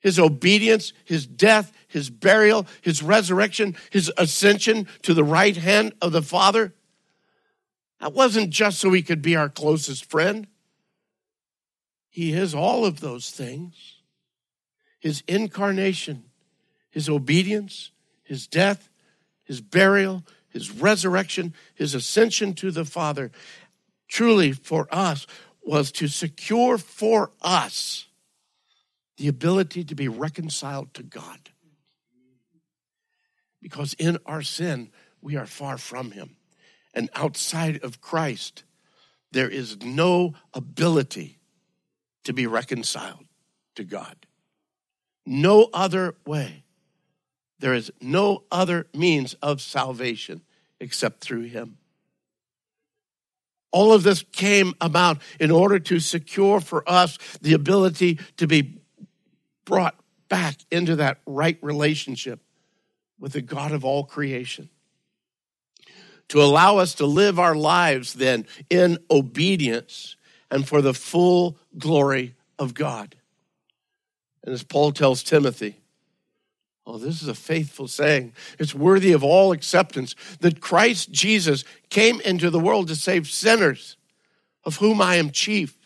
his 0.00 0.18
obedience, 0.18 0.92
his 1.06 1.26
death, 1.26 1.72
his 1.88 2.10
burial, 2.10 2.66
his 2.82 3.02
resurrection, 3.02 3.74
his 3.88 4.12
ascension 4.18 4.86
to 5.00 5.14
the 5.14 5.24
right 5.24 5.56
hand 5.56 5.94
of 6.02 6.12
the 6.12 6.20
Father. 6.20 6.74
That 8.00 8.12
wasn't 8.12 8.50
just 8.50 8.80
so 8.80 8.92
he 8.92 9.00
could 9.00 9.22
be 9.22 9.34
our 9.34 9.48
closest 9.48 10.04
friend. 10.04 10.46
He 12.10 12.34
is 12.34 12.54
all 12.54 12.84
of 12.84 13.00
those 13.00 13.30
things. 13.30 13.94
His 15.00 15.22
incarnation, 15.26 16.24
his 16.92 17.08
obedience, 17.08 17.90
his 18.22 18.46
death, 18.46 18.88
his 19.42 19.60
burial, 19.60 20.24
his 20.48 20.70
resurrection, 20.70 21.52
his 21.74 21.94
ascension 21.94 22.54
to 22.54 22.70
the 22.70 22.84
Father, 22.84 23.32
truly 24.08 24.52
for 24.52 24.86
us 24.92 25.26
was 25.64 25.90
to 25.92 26.06
secure 26.06 26.78
for 26.78 27.32
us 27.40 28.06
the 29.16 29.28
ability 29.28 29.84
to 29.84 29.94
be 29.94 30.08
reconciled 30.08 30.92
to 30.94 31.02
God. 31.02 31.50
Because 33.60 33.94
in 33.94 34.18
our 34.26 34.42
sin, 34.42 34.90
we 35.20 35.36
are 35.36 35.46
far 35.46 35.78
from 35.78 36.10
Him. 36.10 36.36
And 36.92 37.08
outside 37.14 37.82
of 37.84 38.00
Christ, 38.00 38.64
there 39.30 39.48
is 39.48 39.78
no 39.82 40.34
ability 40.52 41.38
to 42.24 42.32
be 42.32 42.46
reconciled 42.46 43.24
to 43.76 43.84
God. 43.84 44.26
No 45.24 45.68
other 45.72 46.16
way. 46.26 46.64
There 47.62 47.74
is 47.74 47.92
no 48.00 48.42
other 48.50 48.88
means 48.92 49.34
of 49.34 49.60
salvation 49.60 50.42
except 50.80 51.20
through 51.20 51.44
Him. 51.44 51.78
All 53.70 53.92
of 53.92 54.02
this 54.02 54.24
came 54.32 54.74
about 54.80 55.22
in 55.38 55.52
order 55.52 55.78
to 55.78 56.00
secure 56.00 56.58
for 56.58 56.82
us 56.90 57.18
the 57.40 57.52
ability 57.52 58.18
to 58.38 58.48
be 58.48 58.80
brought 59.64 59.94
back 60.28 60.56
into 60.72 60.96
that 60.96 61.20
right 61.24 61.56
relationship 61.62 62.40
with 63.20 63.34
the 63.34 63.40
God 63.40 63.70
of 63.70 63.84
all 63.84 64.02
creation. 64.02 64.68
To 66.30 66.42
allow 66.42 66.78
us 66.78 66.96
to 66.96 67.06
live 67.06 67.38
our 67.38 67.54
lives 67.54 68.14
then 68.14 68.48
in 68.70 68.98
obedience 69.08 70.16
and 70.50 70.66
for 70.66 70.82
the 70.82 70.94
full 70.94 71.58
glory 71.78 72.34
of 72.58 72.74
God. 72.74 73.14
And 74.42 74.52
as 74.52 74.64
Paul 74.64 74.90
tells 74.90 75.22
Timothy, 75.22 75.76
Oh, 76.84 76.98
this 76.98 77.22
is 77.22 77.28
a 77.28 77.34
faithful 77.34 77.86
saying. 77.86 78.32
It's 78.58 78.74
worthy 78.74 79.12
of 79.12 79.22
all 79.22 79.52
acceptance 79.52 80.16
that 80.40 80.60
Christ 80.60 81.12
Jesus 81.12 81.64
came 81.90 82.20
into 82.22 82.50
the 82.50 82.58
world 82.58 82.88
to 82.88 82.96
save 82.96 83.28
sinners, 83.28 83.96
of 84.64 84.76
whom 84.76 85.00
I 85.00 85.16
am 85.16 85.30
chief. 85.30 85.78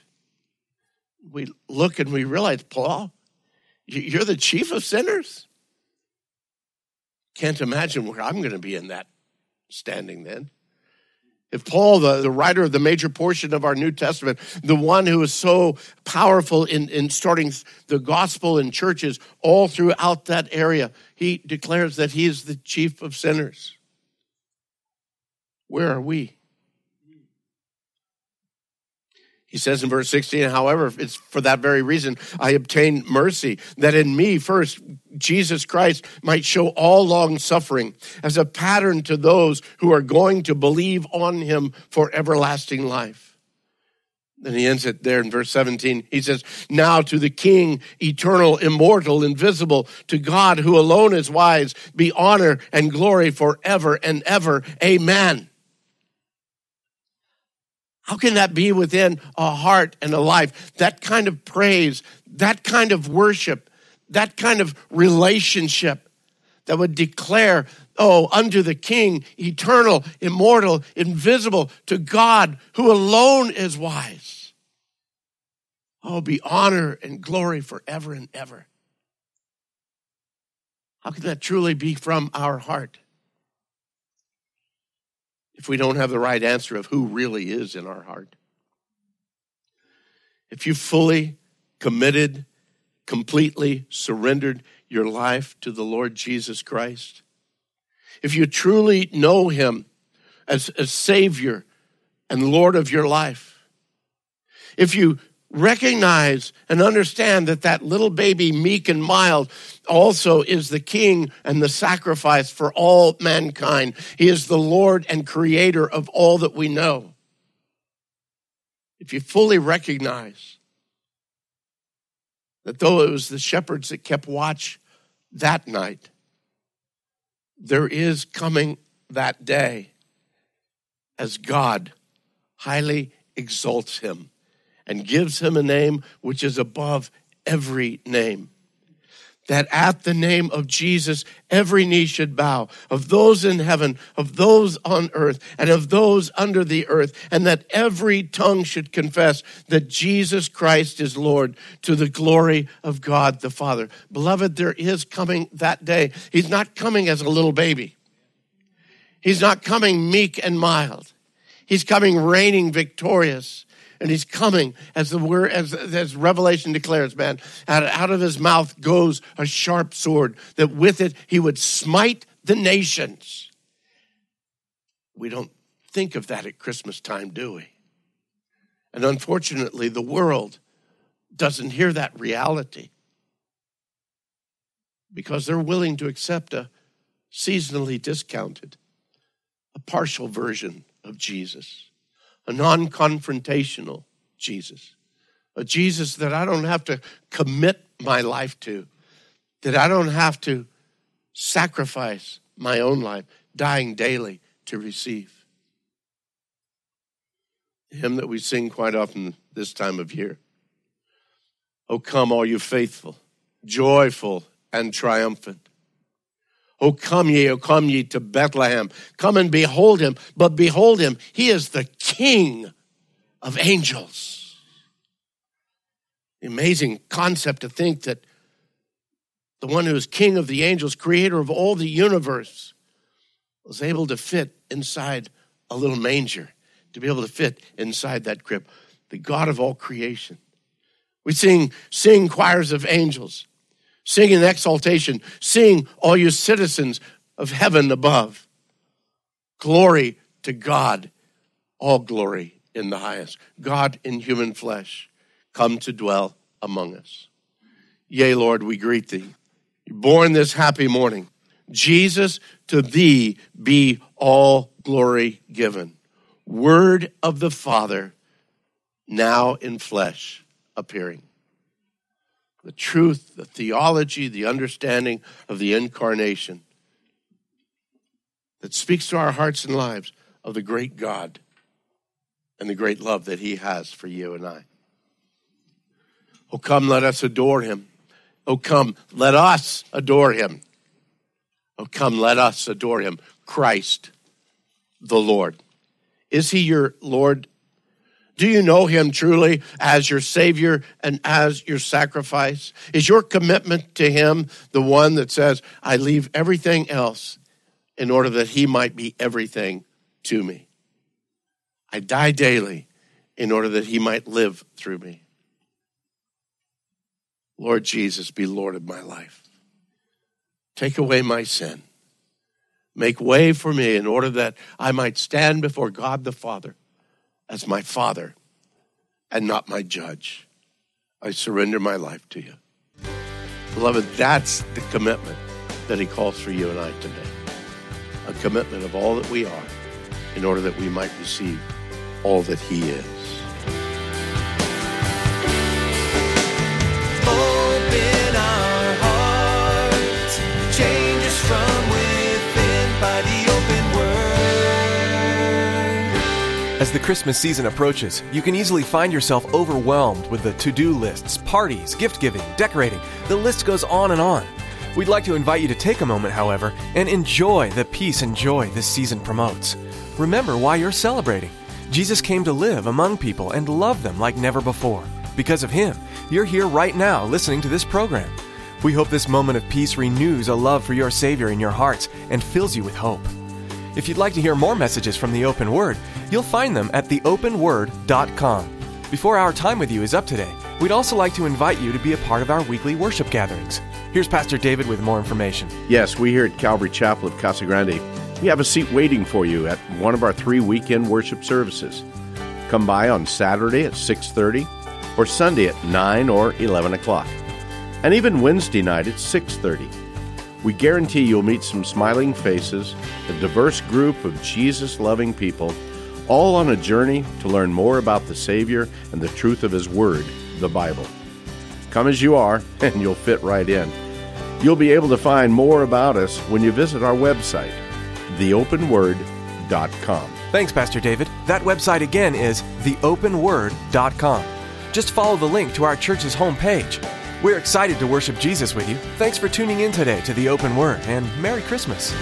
We 1.31 1.49
look 1.69 1.99
and 1.99 2.13
we 2.13 2.25
realize, 2.25 2.63
Paul, 2.63 3.13
you're 3.87 4.25
the 4.25 4.37
chief 4.37 4.73
of 4.73 4.85
sinners? 4.85 5.49
Can't 7.35 7.61
imagine 7.61 8.07
where 8.07 8.23
I'm 8.23 8.41
going 8.41 8.53
to 8.53 8.59
be 8.59 8.75
in 8.75 8.89
that 8.89 9.07
standing 9.69 10.25
then. 10.25 10.51
If 11.53 11.65
Paul, 11.65 12.01
the, 12.01 12.23
the 12.23 12.31
writer 12.31 12.65
of 12.65 12.73
the 12.73 12.81
major 12.81 13.09
portion 13.09 13.55
of 13.55 13.65
our 13.65 13.75
New 13.75 13.93
Testament, 13.93 14.39
the 14.65 14.75
one 14.75 15.07
who 15.07 15.23
is 15.23 15.33
so 15.33 15.77
powerful 16.05 16.65
in, 16.65 16.89
in 16.89 17.09
starting 17.09 17.53
the 17.87 18.01
gospel 18.01 18.59
in 18.59 18.73
churches 18.73 19.21
all 19.43 19.69
throughout 19.69 20.25
that 20.27 20.49
area, 20.51 20.91
he 21.15 21.39
declares 21.47 21.97
that 21.97 22.13
he 22.13 22.27
is 22.27 22.45
the 22.45 22.57
chief 22.57 23.01
of 23.01 23.15
sinners. 23.15 23.77
Where 25.69 25.91
are 25.93 26.01
we? 26.01 26.37
He 29.57 29.61
says 29.61 29.83
in 29.83 29.89
verse 29.89 30.11
16, 30.11 30.51
however, 30.51 30.93
it's 30.99 31.17
for 31.17 31.41
that 31.41 31.61
very 31.61 31.81
reason 31.81 32.19
I 32.39 32.51
obtained 32.51 33.07
mercy, 33.07 33.59
that 33.79 33.95
in 33.95 34.15
me 34.15 34.37
first 34.39 34.83
Jesus 35.17 35.65
Christ 35.65 36.05
might 36.23 36.45
show 36.45 36.69
all 36.69 37.07
long 37.07 37.39
suffering 37.39 37.95
as 38.23 38.37
a 38.37 38.45
pattern 38.45 39.03
to 39.05 39.17
those 39.17 39.63
who 39.79 39.95
are 39.95 40.03
going 40.03 40.43
to 40.43 40.55
believe 40.55 41.07
on 41.11 41.41
him 41.41 41.73
for 41.89 42.11
everlasting 42.13 42.85
life. 42.85 43.39
Then 44.37 44.53
he 44.53 44.67
ends 44.67 44.85
it 44.85 45.03
there 45.03 45.21
in 45.21 45.31
verse 45.31 45.51
17. 45.53 46.07
He 46.11 46.21
says, 46.21 46.45
Now 46.69 47.01
to 47.01 47.19
the 47.19 47.31
King, 47.31 47.81
eternal, 47.99 48.59
immortal, 48.59 49.25
invisible, 49.25 49.89
to 50.09 50.19
God 50.19 50.59
who 50.59 50.79
alone 50.79 51.15
is 51.15 51.31
wise, 51.31 51.73
be 51.95 52.13
honor 52.13 52.59
and 52.75 52.93
glory 52.93 53.31
forever 53.31 53.99
and 54.03 54.23
ever. 54.25 54.65
Amen. 54.85 55.49
How 58.07 58.17
can 58.17 58.35
that 58.35 58.55
be 58.55 58.71
within 58.71 59.21
a 59.37 59.51
heart 59.51 59.97
and 60.01 60.15
a 60.15 60.21
life? 60.21 60.73
That 60.75 61.01
kind 61.01 61.27
of 61.27 61.45
praise, 61.45 62.05
that 62.37 62.63
kind 62.63 62.93
of 62.93 63.09
worship, 63.09 63.69
that 64.11 64.37
kind 64.37 64.61
of 64.61 64.77
relationship 64.91 66.09
that 66.67 66.79
would 66.79 66.95
declare, 66.95 67.67
oh, 67.99 68.29
unto 68.31 68.63
the 68.63 68.77
King, 68.77 69.25
eternal, 69.39 70.05
immortal, 70.21 70.85
invisible, 70.95 71.69
to 71.87 71.99
God 71.99 72.59
who 72.75 72.93
alone 72.93 73.51
is 73.51 73.77
wise. 73.77 74.53
Oh, 76.05 76.21
be 76.21 76.41
honor 76.45 77.01
and 77.03 77.21
glory 77.21 77.61
forever 77.61 78.13
and 78.13 78.29
ever. 78.33 78.67
How 81.01 81.11
can 81.11 81.25
that 81.25 81.41
truly 81.41 81.75
be 81.75 81.95
from 81.95 82.31
our 82.35 82.59
heart? 82.59 82.99
If 85.57 85.69
we 85.69 85.77
don't 85.77 85.97
have 85.97 86.11
the 86.11 86.19
right 86.19 86.43
answer 86.43 86.77
of 86.77 86.87
who 86.87 87.07
really 87.07 87.51
is 87.51 87.75
in 87.75 87.87
our 87.87 88.03
heart. 88.03 88.37
If 90.51 90.67
you 90.67 90.75
fully 90.75 91.39
committed, 91.81 92.47
completely 93.07 93.87
surrendered 93.89 94.63
your 94.89 95.07
life 95.07 95.57
to 95.63 95.73
the 95.73 95.83
Lord 95.83 96.15
Jesus 96.15 96.63
Christ, 96.63 97.23
if 98.23 98.35
you 98.35 98.47
truly 98.47 99.11
know 99.13 99.49
him 99.49 99.87
as, 100.49 100.69
as 100.71 100.93
Savior 100.93 101.65
and 102.31 102.51
Lord 102.51 102.77
of 102.77 102.91
your 102.91 103.07
life, 103.07 103.59
if 104.77 104.95
you 104.95 105.19
recognize 105.57 106.53
and 106.69 106.83
understand 106.83 107.49
that 107.49 107.63
that 107.63 107.83
little 107.83 108.11
baby, 108.11 108.53
meek 108.53 108.89
and 108.89 109.03
mild, 109.03 109.51
also 109.89 110.43
is 110.43 110.69
the 110.69 110.81
king 110.81 111.33
and 111.45 111.63
the 111.63 111.69
sacrifice 111.69 112.51
for 112.51 112.73
all 112.75 113.17
mankind. 113.21 113.95
He 114.19 114.29
is 114.29 114.47
the 114.47 114.59
Lord 114.59 115.07
and 115.09 115.27
creator 115.27 115.89
of 115.89 116.09
all 116.11 116.39
that 116.39 116.55
we 116.55 116.69
know. 116.69 117.15
If 119.01 119.13
you 119.13 119.21
fully 119.21 119.59
recognize 119.59 120.59
that 122.65 122.79
though 122.79 123.03
it 123.03 123.11
was 123.11 123.29
the 123.29 123.39
shepherds 123.39 123.89
that 123.89 124.05
kept 124.05 124.27
watch 124.27 124.79
that 125.33 125.67
night, 125.67 126.11
there 127.59 127.87
is 127.87 128.25
coming 128.25 128.77
that 129.11 129.45
day 129.45 129.93
as 131.19 131.39
God 131.39 131.93
highly 132.57 133.13
exalts 133.37 133.99
him 133.99 134.31
and 134.87 135.07
gives 135.07 135.41
him 135.41 135.57
a 135.57 135.63
name 135.63 136.05
which 136.21 136.43
is 136.43 136.59
above 136.59 137.11
every 137.45 138.01
name. 138.07 138.51
That 139.49 139.69
at 139.71 140.03
the 140.03 140.15
name 140.15 140.51
of 140.51 140.67
Jesus, 140.67 141.25
every 141.51 141.87
knee 141.87 142.07
should 142.07 142.35
bow 142.35 142.67
of 142.91 143.09
those 143.09 143.45
in 143.45 143.61
heaven, 143.61 143.97
of 144.17 144.35
those 144.35 144.77
on 144.85 145.09
earth, 145.13 145.39
and 145.57 145.71
of 145.71 145.89
those 145.89 146.33
under 146.37 146.65
the 146.65 146.89
earth, 146.89 147.13
and 147.31 147.47
that 147.47 147.65
every 147.71 148.25
tongue 148.25 148.65
should 148.65 148.91
confess 148.91 149.45
that 149.69 149.87
Jesus 149.87 150.49
Christ 150.49 151.01
is 151.01 151.17
Lord 151.17 151.57
to 151.83 151.95
the 151.95 152.09
glory 152.09 152.69
of 152.83 153.01
God 153.01 153.41
the 153.41 153.51
Father. 153.51 153.89
Beloved, 154.11 154.57
there 154.57 154.73
is 154.73 155.05
coming 155.05 155.49
that 155.53 155.85
day. 155.85 156.11
He's 156.33 156.49
not 156.49 156.75
coming 156.75 157.09
as 157.09 157.21
a 157.21 157.31
little 157.31 157.53
baby. 157.53 157.97
He's 159.21 159.41
not 159.41 159.63
coming 159.63 160.11
meek 160.11 160.45
and 160.45 160.59
mild. 160.59 161.13
He's 161.67 161.85
coming 161.85 162.17
reigning 162.17 162.73
victorious 162.73 163.66
and 164.01 164.11
he's 164.11 164.25
coming 164.25 164.75
as 164.95 165.11
the 165.11 165.19
word 165.19 165.51
as, 165.53 165.73
as 165.75 166.17
revelation 166.17 166.73
declares 166.73 167.17
man 167.17 167.41
out, 167.69 167.83
out 167.85 168.11
of 168.11 168.21
his 168.21 168.39
mouth 168.39 168.81
goes 168.81 169.23
a 169.39 169.47
sharp 169.47 169.95
sword 169.95 170.37
that 170.57 170.75
with 170.75 171.01
it 171.01 171.15
he 171.27 171.41
would 171.41 171.59
smite 171.59 172.27
the 172.45 172.57
nations. 172.57 173.51
We 175.15 175.29
don't 175.29 175.51
think 175.91 176.15
of 176.15 176.27
that 176.29 176.47
at 176.47 176.59
christmas 176.59 177.01
time 177.01 177.31
do 177.31 177.55
we? 177.55 177.69
And 178.93 179.05
unfortunately 179.05 179.89
the 179.89 180.03
world 180.03 180.59
doesn't 181.35 181.71
hear 181.71 181.93
that 181.93 182.19
reality 182.19 182.91
because 185.13 185.47
they're 185.47 185.59
willing 185.59 185.97
to 185.97 186.07
accept 186.07 186.55
a 186.55 186.71
seasonally 187.33 188.01
discounted 188.01 188.77
a 189.75 189.79
partial 189.79 190.29
version 190.29 190.85
of 191.05 191.19
jesus 191.19 191.91
a 192.47 192.53
non 192.53 192.89
confrontational 192.89 194.05
Jesus, 194.39 194.95
a 195.55 195.65
Jesus 195.65 196.17
that 196.17 196.33
I 196.33 196.45
don't 196.45 196.65
have 196.65 196.85
to 196.85 197.01
commit 197.31 197.83
my 198.03 198.21
life 198.21 198.59
to, 198.61 198.87
that 199.63 199.75
I 199.75 199.89
don't 199.89 200.09
have 200.09 200.41
to 200.43 200.67
sacrifice 201.33 202.41
my 202.57 202.81
own 202.81 203.01
life, 203.01 203.25
dying 203.55 203.95
daily 203.95 204.41
to 204.67 204.79
receive. 204.79 205.45
Hymn 207.91 208.17
that 208.17 208.29
we 208.29 208.39
sing 208.39 208.69
quite 208.69 208.95
often 208.95 209.37
this 209.53 209.73
time 209.73 209.99
of 209.99 210.13
year. 210.13 210.39
Oh, 211.89 211.99
come, 211.99 212.33
all 212.33 212.45
you 212.45 212.59
faithful, 212.59 213.17
joyful 213.65 214.45
and 214.73 214.93
triumphant. 214.93 215.66
Oh, 216.81 216.93
come 216.93 217.31
ye, 217.31 217.49
oh, 217.49 217.57
come 217.57 217.89
ye 217.89 218.05
to 218.05 218.21
Bethlehem. 218.21 218.91
Come 219.17 219.37
and 219.37 219.51
behold 219.51 220.01
him. 220.01 220.17
But 220.37 220.57
behold 220.57 221.01
him, 221.01 221.17
he 221.33 221.49
is 221.49 221.71
the 221.71 221.85
King 221.85 222.73
of 223.41 223.59
angels. 223.59 224.57
Amazing 226.43 227.01
concept 227.09 227.63
to 227.63 227.69
think 227.69 228.03
that 228.03 228.25
the 229.61 229.67
one 229.67 229.87
who 229.87 229.97
is 229.97 230.07
King 230.07 230.37
of 230.37 230.47
the 230.47 230.65
angels, 230.65 230.95
creator 230.95 231.39
of 231.39 231.51
all 231.51 231.75
the 231.75 231.89
universe, 231.89 232.75
was 233.65 233.83
able 233.83 234.07
to 234.07 234.17
fit 234.17 234.55
inside 234.71 235.31
a 235.71 235.77
little 235.77 235.97
manger, 235.97 236.51
to 236.93 237.01
be 237.01 237.09
able 237.09 237.23
to 237.23 237.33
fit 237.33 237.61
inside 237.79 238.25
that 238.25 238.45
crib. 238.45 238.69
The 239.09 239.19
God 239.19 239.49
of 239.49 239.59
all 239.59 239.75
creation. 239.75 240.39
We 241.25 241.33
sing, 241.33 241.73
sing 241.91 242.29
choirs 242.29 242.71
of 242.71 242.87
angels 242.87 243.47
Sing 244.07 244.31
in 244.31 244.45
exaltation. 244.45 245.21
Sing, 245.41 245.89
all 245.99 246.17
you 246.17 246.31
citizens 246.31 247.01
of 247.37 247.51
heaven 247.51 247.91
above. 247.91 248.47
Glory 249.59 250.19
to 250.45 250.53
God. 250.53 251.11
All 251.79 251.99
glory 251.99 252.61
in 252.73 252.89
the 252.89 252.99
highest. 252.99 253.37
God 253.61 253.99
in 254.05 254.21
human 254.21 254.55
flesh, 254.55 255.11
come 255.53 255.79
to 255.79 255.93
dwell 255.93 256.37
among 256.63 256.97
us. 256.97 257.27
Yea, 258.09 258.37
Lord, 258.37 258.63
we 258.63 258.77
greet 258.77 259.09
thee. 259.09 259.35
Born 259.89 260.33
this 260.33 260.53
happy 260.53 260.87
morning. 260.87 261.29
Jesus, 261.73 262.39
to 262.69 262.83
thee 262.83 263.39
be 263.61 264.01
all 264.15 264.71
glory 264.85 265.43
given. 265.53 265.97
Word 266.47 267.13
of 267.25 267.41
the 267.41 267.51
Father, 267.51 268.15
now 269.09 269.55
in 269.55 269.81
flesh 269.81 270.45
appearing 270.77 271.23
the 272.67 272.73
truth, 272.73 273.37
the 273.37 273.45
theology, 273.45 274.27
the 274.27 274.45
understanding 274.45 275.23
of 275.49 275.61
the 275.61 275.73
incarnation 275.73 276.63
that 278.61 278.75
speaks 278.75 279.07
to 279.07 279.17
our 279.17 279.31
hearts 279.31 279.65
and 279.65 279.77
lives 279.77 280.11
of 280.43 280.55
the 280.55 280.63
great 280.63 280.97
God 280.97 281.39
and 282.59 282.69
the 282.69 282.75
great 282.75 283.01
love 283.01 283.27
that 283.27 283.39
He 283.39 283.55
has 283.55 283.93
for 283.93 284.09
you 284.09 284.35
and 284.35 284.45
I. 284.45 284.65
Oh, 286.51 286.59
come, 286.59 286.89
let 286.89 287.05
us 287.05 287.23
adore 287.23 287.63
Him. 287.63 287.87
Oh, 288.49 288.57
come, 288.57 288.97
let 289.13 289.37
us 289.37 289.85
adore 289.93 290.33
Him. 290.33 290.61
Oh, 291.79 291.87
come, 291.87 292.19
let 292.19 292.37
us 292.37 292.67
adore 292.67 293.01
Him. 293.01 293.21
Christ 293.47 294.11
the 295.01 295.21
Lord. 295.21 295.63
Is 296.33 296.51
He 296.51 296.59
your 296.63 296.97
Lord 297.01 297.47
do 298.37 298.47
you 298.47 298.63
know 298.63 298.87
him 298.87 299.11
truly 299.11 299.63
as 299.81 300.11
your 300.11 300.21
Savior 300.21 300.83
and 301.01 301.21
as 301.25 301.67
your 301.67 301.79
sacrifice? 301.79 302.73
Is 302.93 303.09
your 303.09 303.23
commitment 303.23 303.95
to 303.95 304.11
him 304.11 304.49
the 304.73 304.83
one 304.83 305.15
that 305.15 305.31
says, 305.31 305.63
I 305.83 305.97
leave 305.97 306.29
everything 306.35 306.91
else 306.91 307.39
in 307.97 308.11
order 308.11 308.29
that 308.31 308.49
he 308.49 308.67
might 308.67 308.95
be 308.95 309.15
everything 309.19 309.85
to 310.25 310.43
me? 310.43 310.69
I 311.91 312.01
die 312.01 312.33
daily 312.33 312.89
in 313.39 313.53
order 313.53 313.71
that 313.71 313.87
he 313.87 313.99
might 313.99 314.27
live 314.27 314.65
through 314.77 314.99
me. 314.99 315.23
Lord 317.59 317.85
Jesus, 317.85 318.31
be 318.31 318.45
Lord 318.45 318.75
of 318.77 318.85
my 318.85 319.01
life. 319.01 319.43
Take 320.75 320.99
away 320.99 321.23
my 321.23 321.43
sin. 321.43 321.83
Make 322.95 323.19
way 323.19 323.55
for 323.55 323.73
me 323.73 323.97
in 323.97 324.07
order 324.07 324.29
that 324.31 324.57
I 324.79 324.93
might 324.93 325.17
stand 325.17 325.63
before 325.63 325.91
God 325.91 326.25
the 326.25 326.33
Father 326.33 326.77
as 327.49 327.67
my 327.67 327.83
Father 327.83 328.35
and 329.31 329.47
not 329.47 329.69
my 329.69 329.83
judge. 329.83 330.49
I 331.23 331.31
surrender 331.31 331.81
my 331.81 331.97
life 331.97 332.29
to 332.31 332.41
you. 332.41 332.55
Beloved, 333.75 334.05
that's 334.17 334.63
the 334.75 334.81
commitment 334.91 335.39
that 335.89 335.99
He 335.99 336.07
calls 336.07 336.39
for 336.39 336.51
you 336.51 336.71
and 336.71 336.79
I 336.79 336.93
today 337.01 337.27
a 338.27 338.33
commitment 338.35 338.83
of 338.85 338.95
all 338.95 339.15
that 339.15 339.31
we 339.31 339.45
are 339.45 339.63
in 340.35 340.45
order 340.45 340.61
that 340.61 340.77
we 340.79 340.89
might 340.89 341.11
receive 341.19 341.61
all 342.25 342.43
that 342.43 342.59
He 342.59 342.89
is. 342.91 343.05
As 356.79 356.93
the 356.93 357.01
Christmas 357.01 357.39
season 357.39 357.65
approaches, 357.65 358.23
you 358.33 358.43
can 358.43 358.55
easily 358.55 358.83
find 358.83 359.11
yourself 359.11 359.47
overwhelmed 359.55 360.27
with 360.27 360.43
the 360.43 360.53
to 360.53 360.71
do 360.71 360.93
lists, 360.93 361.39
parties, 361.39 361.95
gift 361.95 362.21
giving, 362.21 362.43
decorating. 362.59 363.01
The 363.29 363.37
list 363.37 363.65
goes 363.65 363.83
on 363.85 364.11
and 364.11 364.21
on. 364.21 364.45
We'd 364.95 365.09
like 365.09 365.25
to 365.25 365.37
invite 365.37 365.63
you 365.63 365.69
to 365.69 365.75
take 365.75 366.03
a 366.03 366.07
moment, 366.07 366.35
however, 366.35 366.75
and 366.95 367.09
enjoy 367.09 367.71
the 367.71 367.87
peace 367.87 368.21
and 368.21 368.37
joy 368.37 368.69
this 368.69 368.87
season 368.87 369.21
promotes. 369.21 369.75
Remember 370.19 370.59
why 370.59 370.77
you're 370.77 370.93
celebrating. 370.93 371.49
Jesus 371.91 372.21
came 372.21 372.45
to 372.45 372.53
live 372.53 372.89
among 372.89 373.17
people 373.17 373.53
and 373.53 373.71
love 373.71 374.03
them 374.03 374.21
like 374.21 374.37
never 374.37 374.61
before. 374.61 375.03
Because 375.35 375.63
of 375.63 375.71
Him, 375.71 375.97
you're 376.31 376.45
here 376.45 376.67
right 376.67 376.95
now 376.95 377.25
listening 377.25 377.63
to 377.63 377.69
this 377.71 377.87
program. 377.87 378.31
We 378.83 378.93
hope 378.93 379.09
this 379.09 379.31
moment 379.31 379.57
of 379.57 379.67
peace 379.71 379.97
renews 379.97 380.49
a 380.49 380.55
love 380.55 380.85
for 380.85 380.93
your 380.93 381.11
Savior 381.11 381.49
in 381.49 381.59
your 381.59 381.71
hearts 381.71 382.11
and 382.29 382.45
fills 382.45 382.77
you 382.77 382.85
with 382.85 382.95
hope. 382.95 383.27
If 383.97 384.09
you'd 384.09 384.19
like 384.19 384.35
to 384.35 384.43
hear 384.43 384.55
more 384.55 384.77
messages 384.77 385.17
from 385.17 385.33
the 385.33 385.47
Open 385.47 385.73
Word, 385.73 385.97
you'll 386.31 386.43
find 386.43 386.77
them 386.77 386.91
at 386.93 387.07
theopenword.com. 387.07 388.73
Before 389.11 389.39
our 389.39 389.53
time 389.53 389.79
with 389.79 389.91
you 389.91 390.03
is 390.03 390.15
up 390.15 390.27
today, 390.27 390.53
we'd 390.81 390.91
also 390.91 391.17
like 391.17 391.35
to 391.35 391.47
invite 391.47 391.81
you 391.81 391.93
to 391.93 391.99
be 391.99 392.13
a 392.13 392.19
part 392.19 392.43
of 392.43 392.51
our 392.51 392.63
weekly 392.65 392.97
worship 392.97 393.31
gatherings. 393.31 393.81
Here's 394.13 394.29
Pastor 394.29 394.59
David 394.59 394.87
with 394.89 395.01
more 395.01 395.19
information. 395.19 395.69
Yes, 395.89 396.19
we 396.19 396.31
here 396.31 396.47
at 396.47 396.59
Calvary 396.59 396.91
Chapel 396.91 397.29
of 397.29 397.39
Casa 397.39 397.67
Grande, 397.67 398.01
we 398.43 398.49
have 398.49 398.61
a 398.61 398.65
seat 398.65 398.91
waiting 398.93 399.25
for 399.25 399.47
you 399.47 399.67
at 399.67 399.79
one 399.99 400.15
of 400.15 400.23
our 400.23 400.33
three 400.33 400.61
weekend 400.61 401.09
worship 401.09 401.45
services. 401.45 402.05
Come 402.69 402.87
by 402.87 403.09
on 403.09 403.27
Saturday 403.27 403.85
at 403.85 403.93
6:30 403.97 404.67
or 405.17 405.25
Sunday 405.25 405.69
at 405.69 405.85
9 405.85 406.29
or 406.29 406.53
11 406.55 406.95
o'clock. 406.95 407.27
And 408.03 408.13
even 408.13 408.41
Wednesday 408.41 408.83
night 408.83 409.07
at 409.07 409.19
6:30. 409.21 409.89
We 410.65 410.73
guarantee 410.73 411.23
you'll 411.23 411.43
meet 411.43 411.63
some 411.63 411.85
smiling 411.85 412.35
faces, 412.35 412.95
a 413.29 413.41
diverse 413.41 413.81
group 413.83 414.25
of 414.25 414.43
Jesus-loving 414.43 415.33
people, 415.35 415.73
all 416.29 416.55
on 416.55 416.71
a 416.71 416.77
journey 416.77 417.25
to 417.41 417.49
learn 417.49 417.73
more 417.73 417.99
about 417.99 418.27
the 418.27 418.35
Savior 418.35 418.89
and 419.13 419.21
the 419.21 419.29
truth 419.29 419.63
of 419.63 419.73
His 419.73 419.89
Word, 419.89 420.25
the 420.59 420.69
Bible. 420.69 421.07
Come 421.91 422.09
as 422.09 422.21
you 422.21 422.35
are, 422.35 422.63
and 422.81 423.01
you'll 423.01 423.15
fit 423.15 423.43
right 423.43 423.69
in. 423.69 423.91
You'll 424.63 424.77
be 424.77 424.93
able 424.93 425.09
to 425.11 425.19
find 425.19 425.53
more 425.53 425.83
about 425.83 426.17
us 426.17 426.39
when 426.49 426.63
you 426.63 426.73
visit 426.73 427.03
our 427.03 427.15
website, 427.15 427.73
theopenword.com. 428.39 430.31
Thanks, 430.53 430.73
Pastor 430.73 431.01
David. 431.01 431.29
That 431.47 431.63
website 431.63 432.01
again 432.01 432.35
is 432.35 432.63
theopenword.com. 432.83 434.45
Just 434.93 435.11
follow 435.11 435.37
the 435.37 435.45
link 435.45 435.75
to 435.75 435.85
our 435.85 435.97
church's 435.97 436.35
homepage. 436.35 437.05
We're 437.43 437.59
excited 437.59 437.99
to 437.99 438.07
worship 438.07 438.39
Jesus 438.39 438.75
with 438.75 438.89
you. 438.89 438.97
Thanks 439.19 439.37
for 439.37 439.49
tuning 439.49 439.81
in 439.81 439.93
today 439.93 440.21
to 440.23 440.33
The 440.33 440.49
Open 440.49 440.75
Word, 440.75 441.01
and 441.03 441.27
Merry 441.43 441.63
Christmas. 441.63 442.15